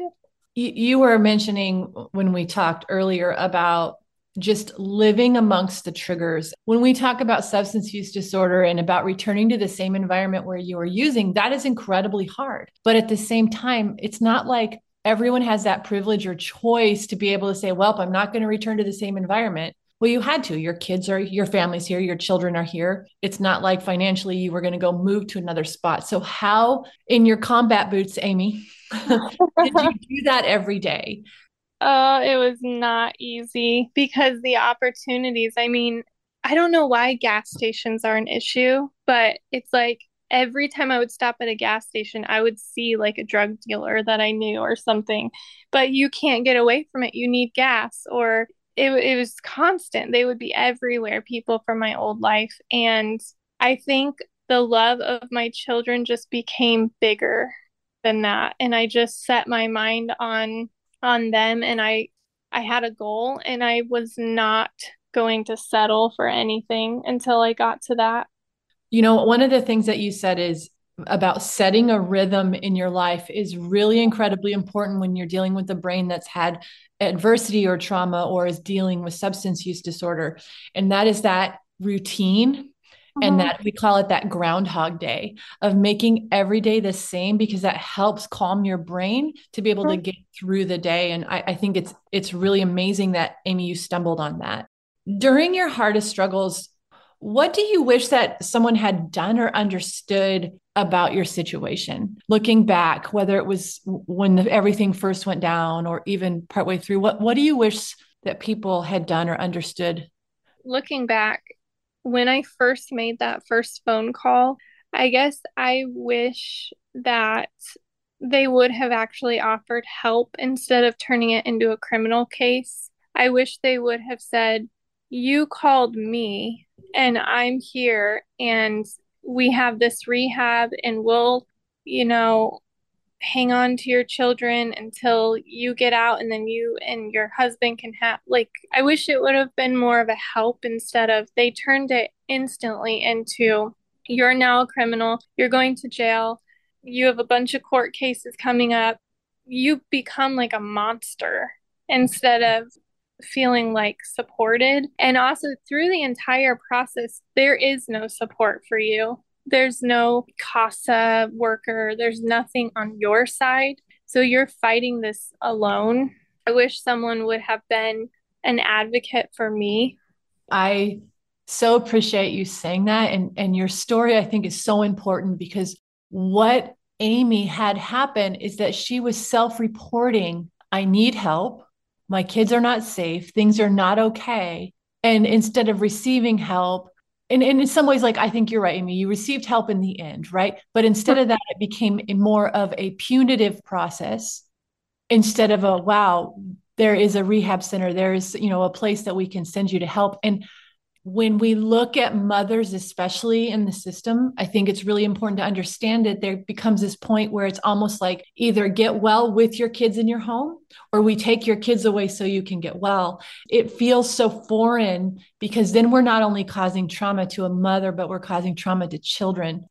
You, 0.57 0.99
were 0.99 1.19
mentioning 1.19 1.81
when 2.13 2.31
we 2.31 2.45
talked 2.45 2.85
earlier 2.87 3.31
about 3.31 3.95
just 4.37 4.77
living 4.77 5.37
amongst 5.37 5.85
the 5.85 5.91
triggers. 5.91 6.53
When 6.65 6.81
we 6.81 6.93
talk 6.93 7.21
about 7.21 7.45
substance 7.45 7.93
use 7.93 8.11
disorder 8.11 8.63
and 8.63 8.79
about 8.79 9.05
returning 9.05 9.49
to 9.49 9.57
the 9.57 9.67
same 9.67 9.95
environment 9.95 10.45
where 10.45 10.57
you 10.57 10.77
are 10.77 10.85
using, 10.85 11.33
that 11.33 11.53
is 11.53 11.65
incredibly 11.65 12.25
hard. 12.25 12.69
But 12.83 12.95
at 12.95 13.07
the 13.07 13.17
same 13.17 13.49
time, 13.49 13.95
it's 13.99 14.21
not 14.21 14.47
like 14.47 14.79
everyone 15.05 15.43
has 15.43 15.63
that 15.63 15.83
privilege 15.83 16.25
or 16.25 16.35
choice 16.35 17.07
to 17.07 17.15
be 17.15 17.33
able 17.33 17.49
to 17.49 17.59
say, 17.59 17.71
well, 17.71 17.99
I'm 17.99 18.11
not 18.11 18.33
going 18.33 18.41
to 18.41 18.47
return 18.47 18.77
to 18.77 18.83
the 18.83 18.91
same 18.91 19.17
environment. 19.17 19.75
Well, 20.01 20.11
you 20.11 20.19
had 20.19 20.43
to. 20.45 20.59
Your 20.59 20.73
kids 20.73 21.07
are, 21.07 21.19
your 21.19 21.45
family's 21.45 21.85
here, 21.85 21.99
your 21.99 22.17
children 22.17 22.57
are 22.57 22.63
here. 22.63 23.07
It's 23.21 23.39
not 23.39 23.61
like 23.61 23.81
financially 23.81 24.35
you 24.35 24.51
were 24.51 24.59
going 24.59 24.73
to 24.73 24.79
go 24.79 24.91
move 24.91 25.27
to 25.27 25.39
another 25.39 25.63
spot. 25.63 26.05
So, 26.05 26.19
how 26.19 26.83
in 27.07 27.25
your 27.25 27.37
combat 27.37 27.89
boots, 27.89 28.19
Amy, 28.21 28.67
did 29.07 29.21
you 29.57 29.93
do 30.17 30.21
that 30.25 30.43
every 30.45 30.79
day? 30.79 31.23
Uh, 31.81 32.21
it 32.23 32.37
was 32.37 32.59
not 32.61 33.13
easy 33.19 33.91
because 33.93 34.41
the 34.41 34.57
opportunities, 34.57 35.53
I 35.57 35.67
mean, 35.67 36.03
I 36.43 36.55
don't 36.55 36.71
know 36.71 36.87
why 36.87 37.15
gas 37.15 37.51
stations 37.51 38.05
are 38.05 38.15
an 38.15 38.27
issue, 38.27 38.87
but 39.05 39.39
it's 39.51 39.71
like 39.73 39.99
every 40.31 40.69
time 40.69 40.91
I 40.91 40.99
would 40.99 41.11
stop 41.11 41.37
at 41.41 41.47
a 41.47 41.55
gas 41.55 41.87
station, 41.87 42.25
I 42.27 42.41
would 42.41 42.59
see 42.59 42.95
like 42.97 43.17
a 43.17 43.23
drug 43.23 43.59
dealer 43.61 44.01
that 44.03 44.21
I 44.21 44.31
knew 44.31 44.59
or 44.59 44.75
something. 44.75 45.31
But 45.71 45.91
you 45.91 46.09
can't 46.09 46.45
get 46.45 46.55
away 46.55 46.87
from 46.91 47.03
it. 47.03 47.15
You 47.15 47.27
need 47.27 47.53
gas, 47.53 48.05
or 48.09 48.47
it, 48.75 48.91
it 48.91 49.17
was 49.17 49.35
constant. 49.41 50.11
They 50.11 50.25
would 50.25 50.39
be 50.39 50.53
everywhere, 50.53 51.21
people 51.21 51.61
from 51.65 51.79
my 51.79 51.95
old 51.95 52.21
life. 52.21 52.55
And 52.71 53.19
I 53.59 53.75
think 53.75 54.17
the 54.47 54.61
love 54.61 54.99
of 55.01 55.27
my 55.31 55.49
children 55.53 56.05
just 56.05 56.29
became 56.29 56.91
bigger 57.01 57.51
than 58.03 58.21
that. 58.21 58.55
And 58.59 58.75
I 58.75 58.87
just 58.87 59.23
set 59.25 59.47
my 59.47 59.67
mind 59.67 60.13
on 60.19 60.69
on 61.05 61.31
them 61.31 61.63
and 61.63 61.81
I 61.81 62.09
I 62.51 62.61
had 62.61 62.83
a 62.83 62.91
goal 62.91 63.39
and 63.43 63.63
I 63.63 63.83
was 63.89 64.13
not 64.17 64.71
going 65.13 65.45
to 65.45 65.57
settle 65.57 66.13
for 66.15 66.27
anything 66.27 67.03
until 67.05 67.41
I 67.41 67.53
got 67.53 67.81
to 67.83 67.95
that. 67.95 68.27
You 68.89 69.01
know, 69.01 69.23
one 69.23 69.41
of 69.41 69.49
the 69.49 69.61
things 69.61 69.87
that 69.87 69.99
you 69.99 70.11
said 70.11 70.39
is 70.39 70.69
about 71.07 71.41
setting 71.41 71.89
a 71.89 71.99
rhythm 71.99 72.53
in 72.53 72.75
your 72.75 72.89
life 72.89 73.29
is 73.29 73.57
really 73.57 74.01
incredibly 74.01 74.53
important 74.53 75.01
when 75.01 75.15
you're 75.15 75.27
dealing 75.27 75.53
with 75.53 75.69
a 75.69 75.75
brain 75.75 76.07
that's 76.07 76.27
had 76.27 76.63
adversity 77.01 77.67
or 77.67 77.77
trauma 77.77 78.29
or 78.29 78.47
is 78.47 78.59
dealing 78.59 79.03
with 79.03 79.13
substance 79.13 79.65
use 79.65 79.81
disorder. 79.81 80.37
And 80.73 80.91
that 80.93 81.07
is 81.07 81.23
that 81.23 81.59
routine 81.81 82.69
and 83.21 83.39
uh-huh. 83.39 83.53
that 83.53 83.63
we 83.63 83.71
call 83.71 83.97
it 83.97 84.09
that 84.09 84.29
groundhog 84.29 84.99
day 84.99 85.35
of 85.61 85.75
making 85.75 86.27
every 86.31 86.61
day 86.61 86.79
the 86.79 86.93
same 86.93 87.37
because 87.37 87.61
that 87.61 87.77
helps 87.77 88.27
calm 88.27 88.65
your 88.65 88.77
brain 88.77 89.33
to 89.53 89.61
be 89.61 89.69
able 89.69 89.87
to 89.87 89.97
get 89.97 90.15
through 90.37 90.65
the 90.65 90.77
day 90.77 91.11
and 91.11 91.25
I, 91.25 91.43
I, 91.47 91.55
think 91.55 91.77
it's 91.77 91.93
it's 92.11 92.33
really 92.33 92.61
amazing 92.61 93.13
that 93.13 93.37
amy 93.45 93.67
you 93.67 93.75
stumbled 93.75 94.19
on 94.19 94.39
that 94.39 94.67
during 95.17 95.55
your 95.55 95.69
hardest 95.69 96.09
struggles 96.09 96.69
what 97.19 97.53
do 97.53 97.61
you 97.61 97.81
wish 97.81 98.09
that 98.09 98.43
someone 98.43 98.75
had 98.75 99.11
done 99.11 99.39
or 99.39 99.49
understood 99.55 100.59
about 100.75 101.13
your 101.13 101.25
situation? 101.25 102.17
Looking 102.27 102.65
back, 102.65 103.13
whether 103.13 103.37
it 103.37 103.45
was 103.45 103.81
when 103.85 104.35
the, 104.35 104.51
everything 104.51 104.93
first 104.93 105.25
went 105.25 105.41
down 105.41 105.87
or 105.87 106.03
even 106.05 106.45
partway 106.47 106.77
through, 106.77 106.99
what, 106.99 107.21
what 107.21 107.35
do 107.35 107.41
you 107.41 107.55
wish 107.57 107.95
that 108.23 108.39
people 108.39 108.81
had 108.81 109.05
done 109.05 109.29
or 109.29 109.35
understood? 109.35 110.09
Looking 110.65 111.07
back, 111.07 111.43
when 112.05 112.27
I 112.27 112.43
first 112.43 112.89
made 112.91 113.17
that 113.17 113.47
first 113.47 113.81
phone 113.83 114.13
call, 114.13 114.57
I 114.93 115.09
guess 115.09 115.41
I 115.57 115.85
wish 115.87 116.71
that 116.93 117.49
they 118.21 118.47
would 118.47 118.69
have 118.69 118.91
actually 118.91 119.39
offered 119.39 119.85
help 120.03 120.35
instead 120.37 120.83
of 120.83 120.99
turning 120.99 121.31
it 121.31 121.47
into 121.47 121.71
a 121.71 121.77
criminal 121.77 122.27
case. 122.27 122.91
I 123.15 123.29
wish 123.29 123.57
they 123.57 123.79
would 123.79 124.01
have 124.01 124.21
said, 124.21 124.69
You 125.09 125.47
called 125.47 125.95
me 125.95 126.67
and 126.93 127.17
I'm 127.17 127.59
here 127.59 128.23
and 128.39 128.85
we 129.27 129.51
have 129.51 129.79
this 129.79 130.07
rehab 130.07 130.69
and 130.83 131.03
we'll, 131.03 131.47
you 131.85 132.05
know, 132.05 132.59
hang 133.33 133.51
on 133.51 133.75
to 133.75 133.89
your 133.89 134.03
children 134.03 134.73
until 134.77 135.37
you 135.45 135.73
get 135.73 135.93
out 135.93 136.21
and 136.21 136.31
then 136.31 136.47
you 136.47 136.77
and 136.85 137.11
your 137.11 137.29
husband 137.35 137.77
can 137.77 137.91
have 137.93 138.19
like 138.27 138.49
I 138.73 138.81
wish 138.81 139.09
it 139.09 139.21
would 139.21 139.35
have 139.35 139.55
been 139.55 139.75
more 139.75 139.99
of 139.99 140.09
a 140.09 140.15
help 140.15 140.63
instead 140.63 141.09
of 141.09 141.27
they 141.35 141.51
turned 141.51 141.91
it 141.91 142.11
instantly 142.27 143.03
into 143.03 143.73
you're 144.07 144.33
now 144.33 144.61
a 144.61 144.67
criminal, 144.67 145.19
you're 145.37 145.49
going 145.49 145.75
to 145.77 145.87
jail, 145.87 146.41
you 146.83 147.05
have 147.07 147.19
a 147.19 147.23
bunch 147.23 147.53
of 147.53 147.63
court 147.63 147.93
cases 147.93 148.35
coming 148.37 148.73
up. 148.73 148.97
You 149.45 149.81
become 149.89 150.35
like 150.35 150.53
a 150.53 150.59
monster 150.59 151.51
instead 151.87 152.41
of 152.43 152.71
feeling 153.21 153.73
like 153.73 153.97
supported. 154.03 154.87
And 154.99 155.17
also 155.17 155.47
through 155.67 155.89
the 155.89 156.03
entire 156.03 156.59
process, 156.67 157.21
there 157.35 157.55
is 157.55 157.85
no 157.87 158.07
support 158.07 158.63
for 158.67 158.77
you. 158.77 159.23
There's 159.45 159.81
no 159.81 160.25
CASA 160.39 161.29
worker, 161.33 161.93
there's 161.97 162.21
nothing 162.21 162.71
on 162.75 162.99
your 162.99 163.25
side. 163.25 163.81
So 164.05 164.21
you're 164.21 164.47
fighting 164.47 165.01
this 165.01 165.33
alone. 165.41 166.11
I 166.47 166.51
wish 166.51 166.81
someone 166.81 167.25
would 167.25 167.41
have 167.41 167.61
been 167.69 168.09
an 168.43 168.59
advocate 168.59 169.29
for 169.35 169.49
me. 169.49 169.97
I 170.51 171.01
so 171.47 171.75
appreciate 171.75 172.31
you 172.31 172.45
saying 172.45 172.85
that. 172.85 173.11
And, 173.11 173.31
and 173.37 173.55
your 173.55 173.67
story, 173.67 174.17
I 174.17 174.23
think, 174.23 174.45
is 174.45 174.63
so 174.63 174.81
important 174.81 175.37
because 175.37 175.77
what 176.09 176.73
Amy 176.99 177.45
had 177.45 177.77
happen 177.77 178.35
is 178.35 178.57
that 178.57 178.75
she 178.75 178.99
was 178.99 179.17
self 179.17 179.59
reporting, 179.59 180.49
I 180.71 180.85
need 180.85 181.15
help. 181.15 181.65
My 182.07 182.23
kids 182.23 182.53
are 182.53 182.61
not 182.61 182.83
safe. 182.83 183.31
Things 183.31 183.59
are 183.59 183.69
not 183.69 183.99
okay. 183.99 184.73
And 185.03 185.25
instead 185.25 185.69
of 185.69 185.81
receiving 185.81 186.37
help, 186.37 186.89
and, 187.29 187.41
and 187.41 187.59
in 187.59 187.67
some 187.67 187.87
ways, 187.87 188.03
like 188.03 188.17
I 188.17 188.29
think 188.29 188.51
you're 188.51 188.61
right, 188.61 188.77
Amy, 188.77 188.95
you 188.95 189.07
received 189.07 189.45
help 189.45 189.69
in 189.69 189.81
the 189.81 189.99
end, 189.99 190.31
right? 190.31 190.59
But 190.73 190.85
instead 190.85 191.17
of 191.17 191.29
that, 191.29 191.39
it 191.49 191.59
became 191.59 192.01
more 192.09 192.49
of 192.49 192.73
a 192.77 192.91
punitive 192.91 193.63
process 193.63 194.43
instead 195.09 195.51
of 195.51 195.63
a 195.63 195.77
wow, 195.77 196.35
there 196.77 196.95
is 196.95 197.15
a 197.15 197.23
rehab 197.23 197.63
center, 197.63 197.93
there 197.93 198.13
is, 198.13 198.35
you 198.35 198.49
know, 198.49 198.63
a 198.63 198.69
place 198.69 199.03
that 199.03 199.15
we 199.15 199.27
can 199.27 199.45
send 199.45 199.71
you 199.71 199.79
to 199.79 199.87
help. 199.87 200.19
And 200.23 200.45
when 201.05 201.37
we 201.37 201.53
look 201.53 201.97
at 201.97 202.15
mothers, 202.15 202.73
especially 202.73 203.49
in 203.49 203.63
the 203.63 203.71
system, 203.71 204.33
I 204.39 204.45
think 204.47 204.67
it's 204.67 204.85
really 204.85 205.03
important 205.03 205.37
to 205.37 205.43
understand 205.43 206.07
that 206.07 206.19
there 206.19 206.37
becomes 206.37 206.81
this 206.81 206.95
point 206.95 207.31
where 207.31 207.45
it's 207.45 207.59
almost 207.63 208.01
like 208.01 208.25
either 208.35 208.67
get 208.69 208.95
well 208.95 209.31
with 209.31 209.59
your 209.59 209.69
kids 209.69 209.99
in 209.99 210.07
your 210.07 210.17
home 210.17 210.57
or 210.91 211.03
we 211.03 211.15
take 211.15 211.45
your 211.45 211.57
kids 211.57 211.85
away 211.85 212.07
so 212.07 212.23
you 212.23 212.41
can 212.41 212.59
get 212.59 212.77
well. 212.77 213.21
It 213.47 213.73
feels 213.73 214.09
so 214.09 214.31
foreign 214.31 215.19
because 215.39 215.71
then 215.71 215.91
we're 215.91 216.01
not 216.01 216.23
only 216.23 216.43
causing 216.43 216.87
trauma 216.87 217.27
to 217.27 217.45
a 217.45 217.49
mother, 217.49 217.91
but 217.91 218.09
we're 218.09 218.19
causing 218.19 218.55
trauma 218.55 218.87
to 218.87 218.97
children. 218.97 219.67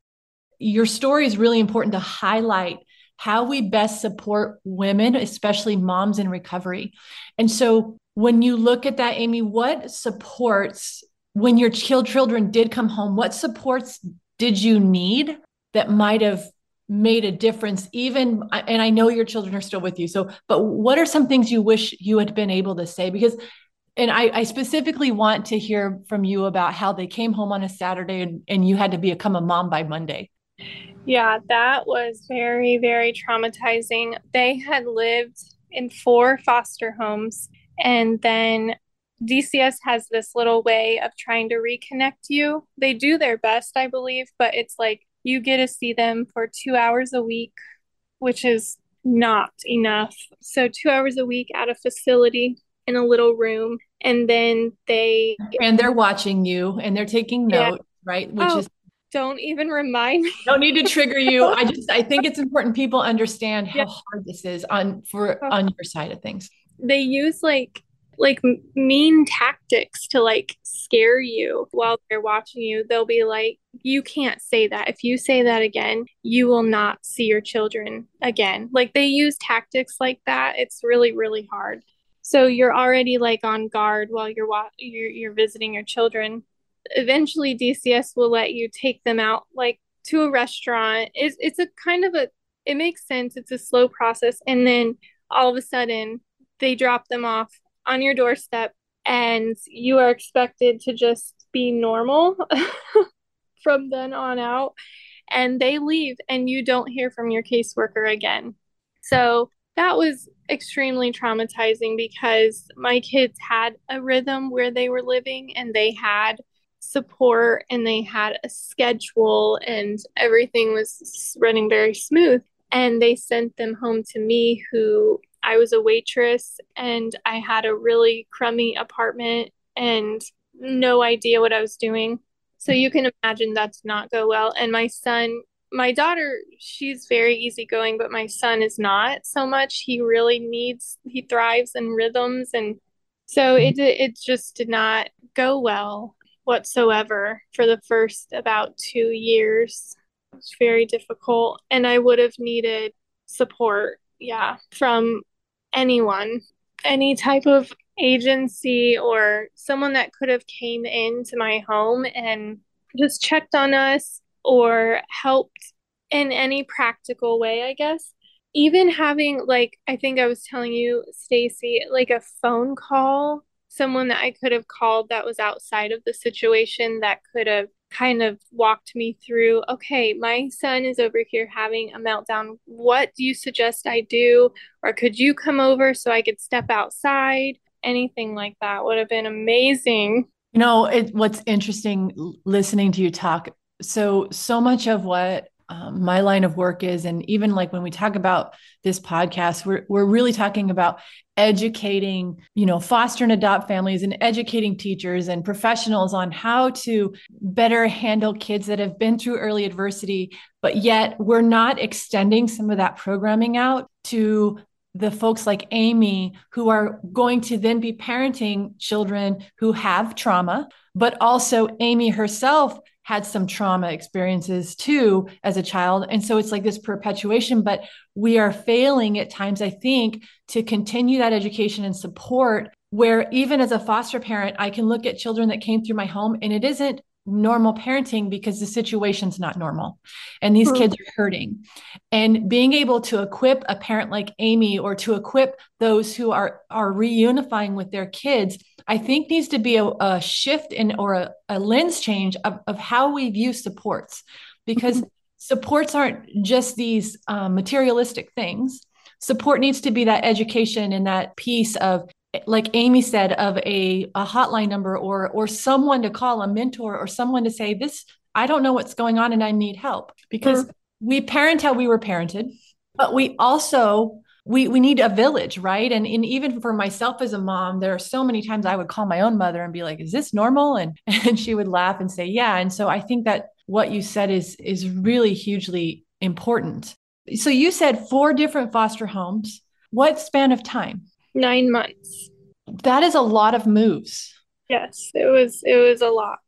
Your 0.61 0.87
story 0.87 1.27
is 1.27 1.37
really 1.37 1.59
important 1.59 1.95
to 1.95 1.99
highlight 1.99 2.79
how 3.17 3.43
we 3.43 3.61
best 3.61 4.01
support 4.01 4.61
women, 4.63 5.17
especially 5.17 5.75
moms 5.75 6.21
in 6.21 6.29
recovery. 6.29 6.93
And 7.39 7.51
so 7.51 7.97
when 8.15 8.41
you 8.41 8.57
look 8.57 8.87
at 8.87 8.99
that, 8.99 9.17
Amy, 9.17 9.43
what 9.43 9.91
supports 9.91 11.03
when 11.35 11.59
your 11.59 11.71
children 11.71 12.51
did 12.51 12.71
come 12.71 12.89
home, 12.89 13.17
what 13.17 13.35
supports 13.35 14.01
did 14.39 14.61
you 14.61 14.81
need 14.81 15.37
that 15.75 15.91
might 15.91 16.23
have 16.23 16.45
made 16.89 17.25
a 17.25 17.33
difference 17.33 17.89
even 17.93 18.43
and 18.53 18.83
i 18.83 18.91
know 18.91 19.09
your 19.09 19.25
children 19.25 19.55
are 19.55 19.61
still 19.63 19.81
with 19.81 19.99
you. 19.99 20.07
So 20.07 20.29
but 20.49 20.63
what 20.63 20.99
are 20.99 21.07
some 21.07 21.29
things 21.29 21.51
you 21.51 21.63
wish 21.63 21.95
you 21.99 22.19
had 22.19 22.35
been 22.35 22.51
able 22.51 22.77
to 22.77 22.87
say? 22.87 23.11
Because 23.11 23.37
and 23.97 24.11
I, 24.11 24.41
I 24.41 24.43
specifically 24.43 25.13
want 25.13 25.47
to 25.47 25.59
hear 25.59 26.01
from 26.09 26.25
you 26.25 26.47
about 26.47 26.75
how 26.75 26.93
they 26.93 27.07
came 27.07 27.33
home 27.33 27.53
on 27.53 27.63
a 27.63 27.69
saturday 27.69 28.21
and, 28.21 28.43
and 28.49 28.69
you 28.69 28.77
had 28.77 28.91
to 28.91 28.99
become 28.99 29.35
a 29.35 29.41
mom 29.41 29.71
by 29.71 29.83
monday. 29.83 30.31
Yeah 31.07 31.39
that 31.49 31.87
was 31.87 32.27
very 32.29 32.77
very 32.77 33.15
traumatizing. 33.15 34.19
They 34.35 34.59
had 34.59 34.85
lived 34.87 35.39
in 35.71 35.89
four 35.89 36.39
foster 36.45 36.93
homes 36.93 37.49
and 37.79 38.21
then 38.21 38.77
DCS 39.25 39.77
has 39.85 40.07
this 40.11 40.31
little 40.35 40.63
way 40.63 41.01
of 41.01 41.13
trying 41.17 41.49
to 41.51 41.57
reconnect 41.57 42.29
you. 42.29 42.67
They 42.79 42.95
do 42.95 43.19
their 43.19 43.39
best, 43.39 43.77
I 43.77 43.87
believe, 43.87 44.27
but 44.39 44.55
it's 44.55 44.77
like 44.79 45.03
you 45.23 45.41
get 45.41 45.57
to 45.59 45.69
see 45.69 45.93
them 45.93 46.27
for 46.33 46.49
two 46.49 46.77
hours 46.77 47.13
a 47.13 47.23
week, 47.23 47.53
which 48.19 48.45
is 48.45 48.77
not 49.05 49.51
enough. 49.65 50.15
So, 50.41 50.69
two 50.69 50.91
hours 50.91 51.17
a 51.17 51.27
week 51.27 51.49
at 51.55 51.69
a 51.69 51.75
facility 51.75 52.59
in 52.87 52.97
a 52.97 53.05
little 53.05 53.33
room. 53.33 53.79
And 54.01 54.29
then 54.29 54.73
they. 54.87 55.37
And 55.61 55.79
they're 55.79 55.93
watching 55.93 56.45
you 56.45 56.79
and 56.79 56.97
they're 56.97 57.07
taking 57.07 57.47
notes, 57.47 57.79
yeah. 57.79 58.13
right? 58.13 58.33
Which 58.33 58.49
oh, 58.51 58.59
is. 58.59 58.69
Don't 59.13 59.39
even 59.39 59.69
remind 59.69 60.25
me. 60.25 60.33
Don't 60.45 60.59
need 60.59 60.75
to 60.75 60.83
trigger 60.83 61.19
you. 61.19 61.47
I 61.47 61.65
just 61.73 61.89
I 61.89 62.03
think 62.03 62.25
it's 62.25 62.39
important 62.39 62.75
people 62.75 63.01
understand 63.01 63.69
how 63.69 63.79
yeah. 63.79 63.85
hard 63.87 64.25
this 64.27 64.45
is 64.45 64.65
on 64.65 65.03
for 65.03 65.39
oh. 65.43 65.49
on 65.51 65.69
your 65.69 65.85
side 65.85 66.11
of 66.11 66.21
things. 66.21 66.51
They 66.81 66.99
use 66.99 67.41
like 67.41 67.81
like 68.19 68.41
mean 68.75 69.25
tactics 69.27 70.07
to 70.09 70.21
like 70.21 70.57
scare 70.63 71.21
you 71.21 71.67
while 71.71 71.99
they're 72.09 72.21
watching 72.21 72.63
you. 72.63 72.85
They'll 72.89 73.07
be 73.07 73.25
like, 73.25 73.59
you 73.83 74.03
can't 74.03 74.41
say 74.41 74.69
that. 74.69 74.89
If 74.89 75.03
you 75.03 75.19
say 75.19 75.43
that 75.43 75.63
again, 75.63 76.07
you 76.23 76.47
will 76.47 76.63
not 76.63 77.05
see 77.05 77.25
your 77.25 77.41
children 77.41 78.07
again. 78.23 78.71
Like 78.73 78.95
they 78.95 79.07
use 79.07 79.37
tactics 79.39 79.97
like 80.01 80.21
that. 80.27 80.55
It's 80.59 80.81
really, 80.83 81.13
really 81.13 81.49
hard. 81.51 81.83
So 82.23 82.47
you're 82.47 82.75
already 82.75 83.19
like 83.19 83.41
on 83.45 83.69
guard 83.69 84.09
while 84.11 84.29
you're 84.31 84.49
wa- 84.49 84.71
you're, 84.79 85.11
you're 85.11 85.35
visiting 85.35 85.75
your 85.75 85.83
children. 85.83 86.43
Eventually, 86.91 87.57
DCS 87.57 88.17
will 88.17 88.31
let 88.31 88.53
you 88.53 88.69
take 88.69 89.03
them 89.05 89.21
out 89.21 89.45
like 89.55 89.79
to 90.05 90.23
a 90.23 90.31
restaurant. 90.31 91.11
It's 91.15 91.37
it's 91.39 91.59
a 91.59 91.69
kind 91.83 92.05
of 92.05 92.15
a 92.15 92.29
it 92.67 92.77
makes 92.77 93.07
sense. 93.07 93.37
It's 93.37 93.53
a 93.53 93.59
slow 93.59 93.89
process, 93.89 94.41
and 94.47 94.67
then 94.67 94.97
all 95.31 95.51
of 95.51 95.57
a 95.57 95.63
sudden 95.63 96.21
they 96.61 96.75
drop 96.75 97.09
them 97.09 97.25
off 97.25 97.51
on 97.87 98.03
your 98.03 98.15
doorstep 98.15 98.73
and 99.07 99.57
you 99.67 99.99
are 99.99 100.11
expected 100.11 100.81
to 100.81 100.93
just 100.93 101.35
be 101.53 101.71
normal 101.71 102.37
from 103.63 103.91
then 103.91 104.13
on 104.13 104.39
out. 104.39 104.75
And 105.31 105.61
they 105.61 105.79
leave 105.79 106.17
and 106.29 106.49
you 106.49 106.65
don't 106.65 106.89
hear 106.89 107.11
from 107.11 107.31
your 107.31 107.43
caseworker 107.43 108.11
again. 108.11 108.55
So 109.03 109.51
that 109.77 109.97
was 109.97 110.29
extremely 110.49 111.13
traumatizing 111.13 111.97
because 111.97 112.69
my 112.77 113.01
kids 113.01 113.39
had 113.47 113.75
a 113.89 114.01
rhythm 114.01 114.51
where 114.51 114.71
they 114.71 114.89
were 114.89 115.03
living 115.03 115.57
and 115.57 115.75
they 115.75 115.93
had 115.93 116.37
support 116.81 117.65
and 117.71 117.87
they 117.87 118.03
had 118.03 118.39
a 118.45 118.49
schedule 118.49 119.59
and 119.67 119.99
everything 120.17 120.75
was 120.75 121.37
running 121.41 121.69
very 121.69 121.95
smooth. 121.95 122.43
And 122.71 123.01
they 123.01 123.17
sent 123.17 123.57
them 123.57 123.75
home 123.75 124.03
to 124.11 124.21
me 124.21 124.63
who 124.71 125.21
I 125.45 125.59
was 125.59 125.73
a 125.73 125.81
waitress 125.81 126.59
and 126.77 127.15
I 127.25 127.39
had 127.39 127.65
a 127.65 127.75
really 127.75 128.27
crummy 128.31 128.77
apartment 128.77 129.51
and 129.77 130.23
no 130.55 131.03
idea 131.03 131.41
what 131.41 131.53
I 131.53 131.61
was 131.61 131.77
doing. 131.77 132.21
So 132.59 132.73
you 132.73 132.91
can 132.91 133.11
imagine 133.23 133.55
that 133.55 133.73
did 133.73 133.85
not 133.85 134.11
go 134.11 134.27
well. 134.27 134.55
And 134.59 134.73
my 134.73 134.87
son, 134.87 135.43
my 135.71 135.93
daughter, 135.93 136.39
she's 136.59 137.07
very 137.09 137.37
easygoing, 137.37 137.99
but 137.99 138.11
my 138.11 138.27
son 138.27 138.63
is 138.63 138.79
not 138.79 139.27
so 139.27 139.47
much. 139.47 139.81
He 139.81 140.01
really 140.01 140.39
needs, 140.39 140.99
he 141.05 141.23
thrives 141.23 141.73
in 141.75 141.91
rhythms. 141.91 142.51
And 142.55 142.77
so 143.27 143.57
mm-hmm. 143.57 143.79
it, 143.79 144.01
it 144.01 144.19
just 144.19 144.57
did 144.57 144.69
not 144.69 145.11
go 145.35 145.61
well 145.61 146.17
whatsoever 146.45 147.43
for 147.53 147.67
the 147.67 147.81
first 147.87 148.33
about 148.33 148.79
two 148.79 149.11
years. 149.11 149.95
It 150.33 150.37
was 150.37 150.55
very 150.59 150.87
difficult. 150.87 151.61
And 151.71 151.87
I 151.87 151.99
would 151.99 152.19
have 152.19 152.39
needed 152.39 152.93
support, 153.27 153.99
yeah, 154.19 154.57
from 154.71 155.23
anyone, 155.75 156.41
any 156.85 157.15
type 157.15 157.47
of 157.47 157.73
agency 157.99 158.99
or 158.99 159.47
someone 159.55 159.93
that 159.93 160.13
could 160.13 160.29
have 160.29 160.47
came 160.47 160.85
into 160.85 161.37
my 161.37 161.63
home 161.67 162.05
and 162.15 162.59
just 162.99 163.23
checked 163.23 163.55
on 163.55 163.75
us 163.75 164.21
or 164.45 165.01
helped 165.09 165.73
in 166.11 166.33
any 166.33 166.65
practical 166.65 167.39
way, 167.41 167.63
I 167.65 167.75
guess. 167.75 168.13
Even 168.55 168.89
having 168.89 169.45
like 169.47 169.79
I 169.89 169.97
think 169.97 170.21
I 170.21 170.27
was 170.27 170.45
telling 170.45 170.73
you, 170.73 171.05
Stacy, 171.13 171.81
like 171.91 172.11
a 172.11 172.23
phone 172.41 172.77
call, 172.77 173.45
someone 173.69 174.09
that 174.09 174.23
I 174.23 174.31
could 174.31 174.53
have 174.53 174.69
called 174.69 175.09
that 175.09 175.25
was 175.25 175.41
outside 175.41 175.91
of 175.91 176.03
the 176.05 176.15
situation 176.15 177.01
that 177.01 177.21
could 177.35 177.49
have 177.49 177.69
kind 177.97 178.23
of 178.23 178.39
walked 178.53 178.95
me 178.95 179.17
through 179.25 179.63
okay, 179.69 180.15
my 180.15 180.49
son 180.49 180.85
is 180.85 180.99
over 180.99 181.23
here 181.27 181.49
having 181.53 181.93
a 181.95 181.99
meltdown. 181.99 182.59
What 182.65 183.11
do 183.17 183.25
you 183.25 183.35
suggest 183.35 183.87
I 183.87 184.03
do? 184.03 184.51
Or 184.83 184.93
could 184.93 185.19
you 185.19 185.35
come 185.35 185.61
over 185.61 185.95
so 185.95 186.11
I 186.11 186.23
could 186.23 186.41
step 186.41 186.67
outside? 186.71 187.59
Anything 187.83 188.35
like 188.35 188.57
that 188.61 188.85
would 188.85 188.99
have 188.99 189.09
been 189.09 189.27
amazing. 189.27 190.27
You 190.53 190.61
know, 190.61 190.87
it, 190.87 191.15
what's 191.15 191.43
interesting 191.47 192.13
listening 192.45 192.93
to 192.93 193.03
you 193.03 193.11
talk. 193.11 193.49
So, 193.83 194.29
so 194.31 194.61
much 194.61 194.87
of 194.87 195.05
what 195.05 195.49
um, 195.69 196.03
my 196.03 196.21
line 196.21 196.45
of 196.45 196.57
work 196.57 196.83
is 196.83 197.05
and 197.05 197.29
even 197.29 197.55
like 197.55 197.73
when 197.73 197.83
we 197.83 197.91
talk 197.91 198.17
about 198.17 198.55
this 198.83 199.01
podcast 199.01 199.65
we're 199.65 199.85
we're 199.89 200.05
really 200.05 200.33
talking 200.33 200.71
about 200.71 201.01
educating 201.37 202.37
you 202.55 202.67
know 202.67 202.79
foster 202.79 203.25
and 203.25 203.33
adopt 203.33 203.67
families 203.67 204.03
and 204.03 204.17
educating 204.21 204.77
teachers 204.77 205.29
and 205.29 205.45
professionals 205.45 206.15
on 206.15 206.31
how 206.31 206.71
to 206.71 207.15
better 207.41 207.87
handle 207.87 208.35
kids 208.35 208.67
that 208.67 208.79
have 208.79 208.99
been 208.99 209.19
through 209.19 209.39
early 209.39 209.65
adversity 209.65 210.37
but 210.63 210.77
yet 210.77 211.19
we're 211.19 211.41
not 211.41 211.81
extending 211.81 212.47
some 212.47 212.71
of 212.71 212.77
that 212.77 212.97
programming 212.97 213.57
out 213.57 213.91
to 214.05 214.59
the 214.95 215.11
folks 215.11 215.47
like 215.47 215.67
Amy 215.71 216.35
who 216.53 216.69
are 216.69 217.01
going 217.13 217.41
to 217.43 217.59
then 217.59 217.81
be 217.81 217.93
parenting 217.93 218.79
children 218.79 219.45
who 219.59 219.73
have 219.73 220.15
trauma 220.15 220.69
but 220.95 221.17
also 221.21 221.69
Amy 221.81 222.09
herself 222.09 222.79
had 223.03 223.27
some 223.27 223.47
trauma 223.47 223.91
experiences 223.91 224.75
too 224.75 225.29
as 225.43 225.57
a 225.57 225.63
child. 225.63 226.07
And 226.09 226.25
so 226.25 226.39
it's 226.39 226.51
like 226.51 226.63
this 226.63 226.79
perpetuation, 226.79 227.63
but 227.63 227.83
we 228.15 228.39
are 228.39 228.53
failing 228.53 229.19
at 229.19 229.31
times, 229.31 229.61
I 229.61 229.71
think, 229.71 230.25
to 230.49 230.63
continue 230.63 231.19
that 231.19 231.33
education 231.33 231.85
and 231.85 231.97
support. 231.97 232.71
Where 232.91 233.29
even 233.31 233.61
as 233.61 233.73
a 233.73 233.79
foster 233.79 234.21
parent, 234.21 234.57
I 234.59 234.71
can 234.71 234.87
look 234.87 235.05
at 235.05 235.19
children 235.19 235.49
that 235.49 235.61
came 235.61 235.85
through 235.85 235.97
my 235.97 236.07
home 236.07 236.39
and 236.41 236.53
it 236.53 236.65
isn't 236.65 237.01
normal 237.27 237.75
parenting 237.75 238.29
because 238.29 238.61
the 238.61 238.67
situation's 238.67 239.39
not 239.39 239.59
normal 239.59 239.99
and 240.43 240.55
these 240.55 240.71
kids 240.73 240.95
are 240.95 241.13
hurting. 241.17 241.65
And 242.13 242.49
being 242.49 242.73
able 242.75 243.01
to 243.03 243.23
equip 243.23 243.65
a 243.69 243.77
parent 243.77 244.11
like 244.11 244.33
amy 244.39 244.79
or 244.79 244.95
to 244.97 245.15
equip 245.15 245.59
those 245.81 246.15
who 246.15 246.33
are 246.33 246.61
are 246.71 246.93
reunifying 246.93 247.75
with 247.75 247.91
their 247.91 248.07
kids 248.07 248.59
i 248.87 248.99
think 248.99 249.31
needs 249.31 249.49
to 249.49 249.59
be 249.59 249.77
a, 249.77 249.85
a 249.85 250.21
shift 250.21 250.73
in 250.73 250.97
or 250.99 251.15
a, 251.15 251.31
a 251.49 251.59
lens 251.59 252.01
change 252.01 252.37
of, 252.45 252.59
of 252.67 252.79
how 252.79 253.13
we 253.13 253.31
view 253.31 253.53
supports 253.53 254.23
because 254.67 254.99
mm-hmm. 254.99 255.09
supports 255.39 255.95
aren't 255.95 256.29
just 256.43 256.77
these 256.77 257.19
um, 257.29 257.55
materialistic 257.55 258.33
things. 258.35 258.81
Support 259.21 259.61
needs 259.61 259.83
to 259.83 259.91
be 259.91 260.05
that 260.05 260.25
education 260.25 260.93
and 260.93 261.07
that 261.07 261.37
piece 261.37 261.77
of 261.77 262.09
like 262.47 262.71
Amy 262.75 263.03
said, 263.03 263.33
of 263.33 263.59
a, 263.59 264.11
a 264.15 264.25
hotline 264.25 264.69
number 264.69 264.97
or 264.97 265.29
or 265.29 265.47
someone 265.47 266.03
to 266.03 266.11
call, 266.11 266.43
a 266.43 266.49
mentor 266.49 266.99
or 266.99 267.07
someone 267.07 267.45
to 267.45 267.51
say, 267.51 267.75
this, 267.75 268.05
I 268.35 268.47
don't 268.47 268.63
know 268.63 268.73
what's 268.73 268.95
going 268.95 269.19
on 269.19 269.33
and 269.33 269.43
I 269.43 269.53
need 269.53 269.77
help. 269.77 270.13
Because 270.31 270.65
mm-hmm. 270.65 271.07
we 271.07 271.21
parent 271.21 271.63
how 271.63 271.73
we 271.73 271.87
were 271.87 271.99
parented, 271.99 272.51
but 272.95 273.15
we 273.15 273.37
also 273.39 274.21
we 274.45 274.69
we 274.69 274.81
need 274.81 275.01
a 275.01 275.09
village, 275.09 275.59
right? 275.59 275.91
And, 275.91 276.07
and 276.07 276.25
even 276.25 276.61
for 276.61 276.73
myself 276.73 277.23
as 277.23 277.33
a 277.33 277.39
mom, 277.39 277.81
there 277.81 277.95
are 277.95 277.99
so 277.99 278.23
many 278.23 278.43
times 278.43 278.67
I 278.67 278.77
would 278.77 278.89
call 278.89 279.07
my 279.07 279.21
own 279.21 279.39
mother 279.39 279.63
and 279.63 279.73
be 279.73 279.83
like, 279.83 280.01
is 280.01 280.13
this 280.13 280.35
normal? 280.35 280.77
And 280.77 280.99
and 281.07 281.39
she 281.39 281.55
would 281.55 281.69
laugh 281.69 282.01
and 282.01 282.11
say, 282.11 282.27
Yeah. 282.27 282.57
And 282.57 282.73
so 282.73 282.89
I 282.89 283.01
think 283.01 283.25
that 283.25 283.47
what 283.67 283.91
you 283.91 284.03
said 284.03 284.31
is 284.31 284.57
is 284.57 284.89
really 284.89 285.35
hugely 285.35 286.05
important. 286.21 286.95
So 287.35 287.49
you 287.49 287.71
said 287.71 288.09
four 288.09 288.35
different 288.35 288.73
foster 288.73 289.07
homes. 289.07 289.63
What 289.91 290.19
span 290.19 290.53
of 290.53 290.63
time? 290.63 291.03
Nine 291.35 291.71
months. 291.71 292.31
That 292.83 293.03
is 293.03 293.15
a 293.15 293.21
lot 293.21 293.55
of 293.55 293.67
moves. 293.67 294.33
Yes, 294.69 295.11
it 295.15 295.27
was 295.27 295.63
it 295.65 295.77
was 295.77 296.01
a 296.01 296.09
lot. 296.09 296.39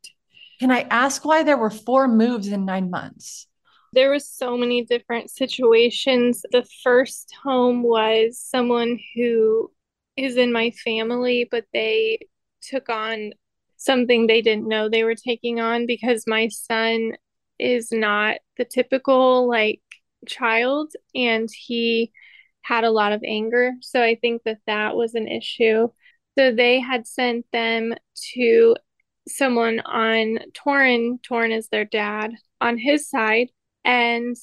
Can 0.59 0.71
I 0.71 0.87
ask 0.89 1.23
why 1.23 1.43
there 1.43 1.57
were 1.57 1.69
four 1.69 2.07
moves 2.07 2.47
in 2.47 2.65
9 2.65 2.89
months? 2.89 3.47
There 3.93 4.11
was 4.11 4.27
so 4.27 4.57
many 4.57 4.83
different 4.83 5.29
situations. 5.29 6.41
The 6.51 6.65
first 6.83 7.33
home 7.43 7.83
was 7.83 8.39
someone 8.39 8.99
who 9.15 9.71
is 10.15 10.35
in 10.35 10.51
my 10.51 10.71
family, 10.71 11.47
but 11.49 11.65
they 11.73 12.19
took 12.61 12.89
on 12.89 13.33
something 13.77 14.25
they 14.25 14.41
didn't 14.41 14.67
know 14.67 14.89
they 14.89 15.03
were 15.03 15.15
taking 15.15 15.59
on 15.59 15.85
because 15.85 16.25
my 16.25 16.47
son 16.47 17.13
is 17.59 17.91
not 17.91 18.37
the 18.57 18.65
typical 18.65 19.47
like 19.47 19.81
child 20.27 20.91
and 21.15 21.49
he 21.51 22.11
had 22.67 22.83
a 22.83 22.91
lot 22.91 23.13
of 23.13 23.23
anger. 23.25 23.71
So 23.79 24.03
I 24.03 24.15
think 24.15 24.43
that 24.43 24.59
that 24.67 24.95
was 24.95 25.15
an 25.15 25.27
issue. 25.27 25.87
So 26.37 26.51
they 26.51 26.81
had 26.81 27.07
sent 27.07 27.45
them 27.53 27.93
to 28.33 28.75
someone 29.25 29.79
on 29.79 30.39
Torin, 30.53 31.21
Torin 31.21 31.55
is 31.55 31.69
their 31.69 31.85
dad, 31.85 32.31
on 32.59 32.77
his 32.77 33.09
side. 33.09 33.51
And 33.85 34.35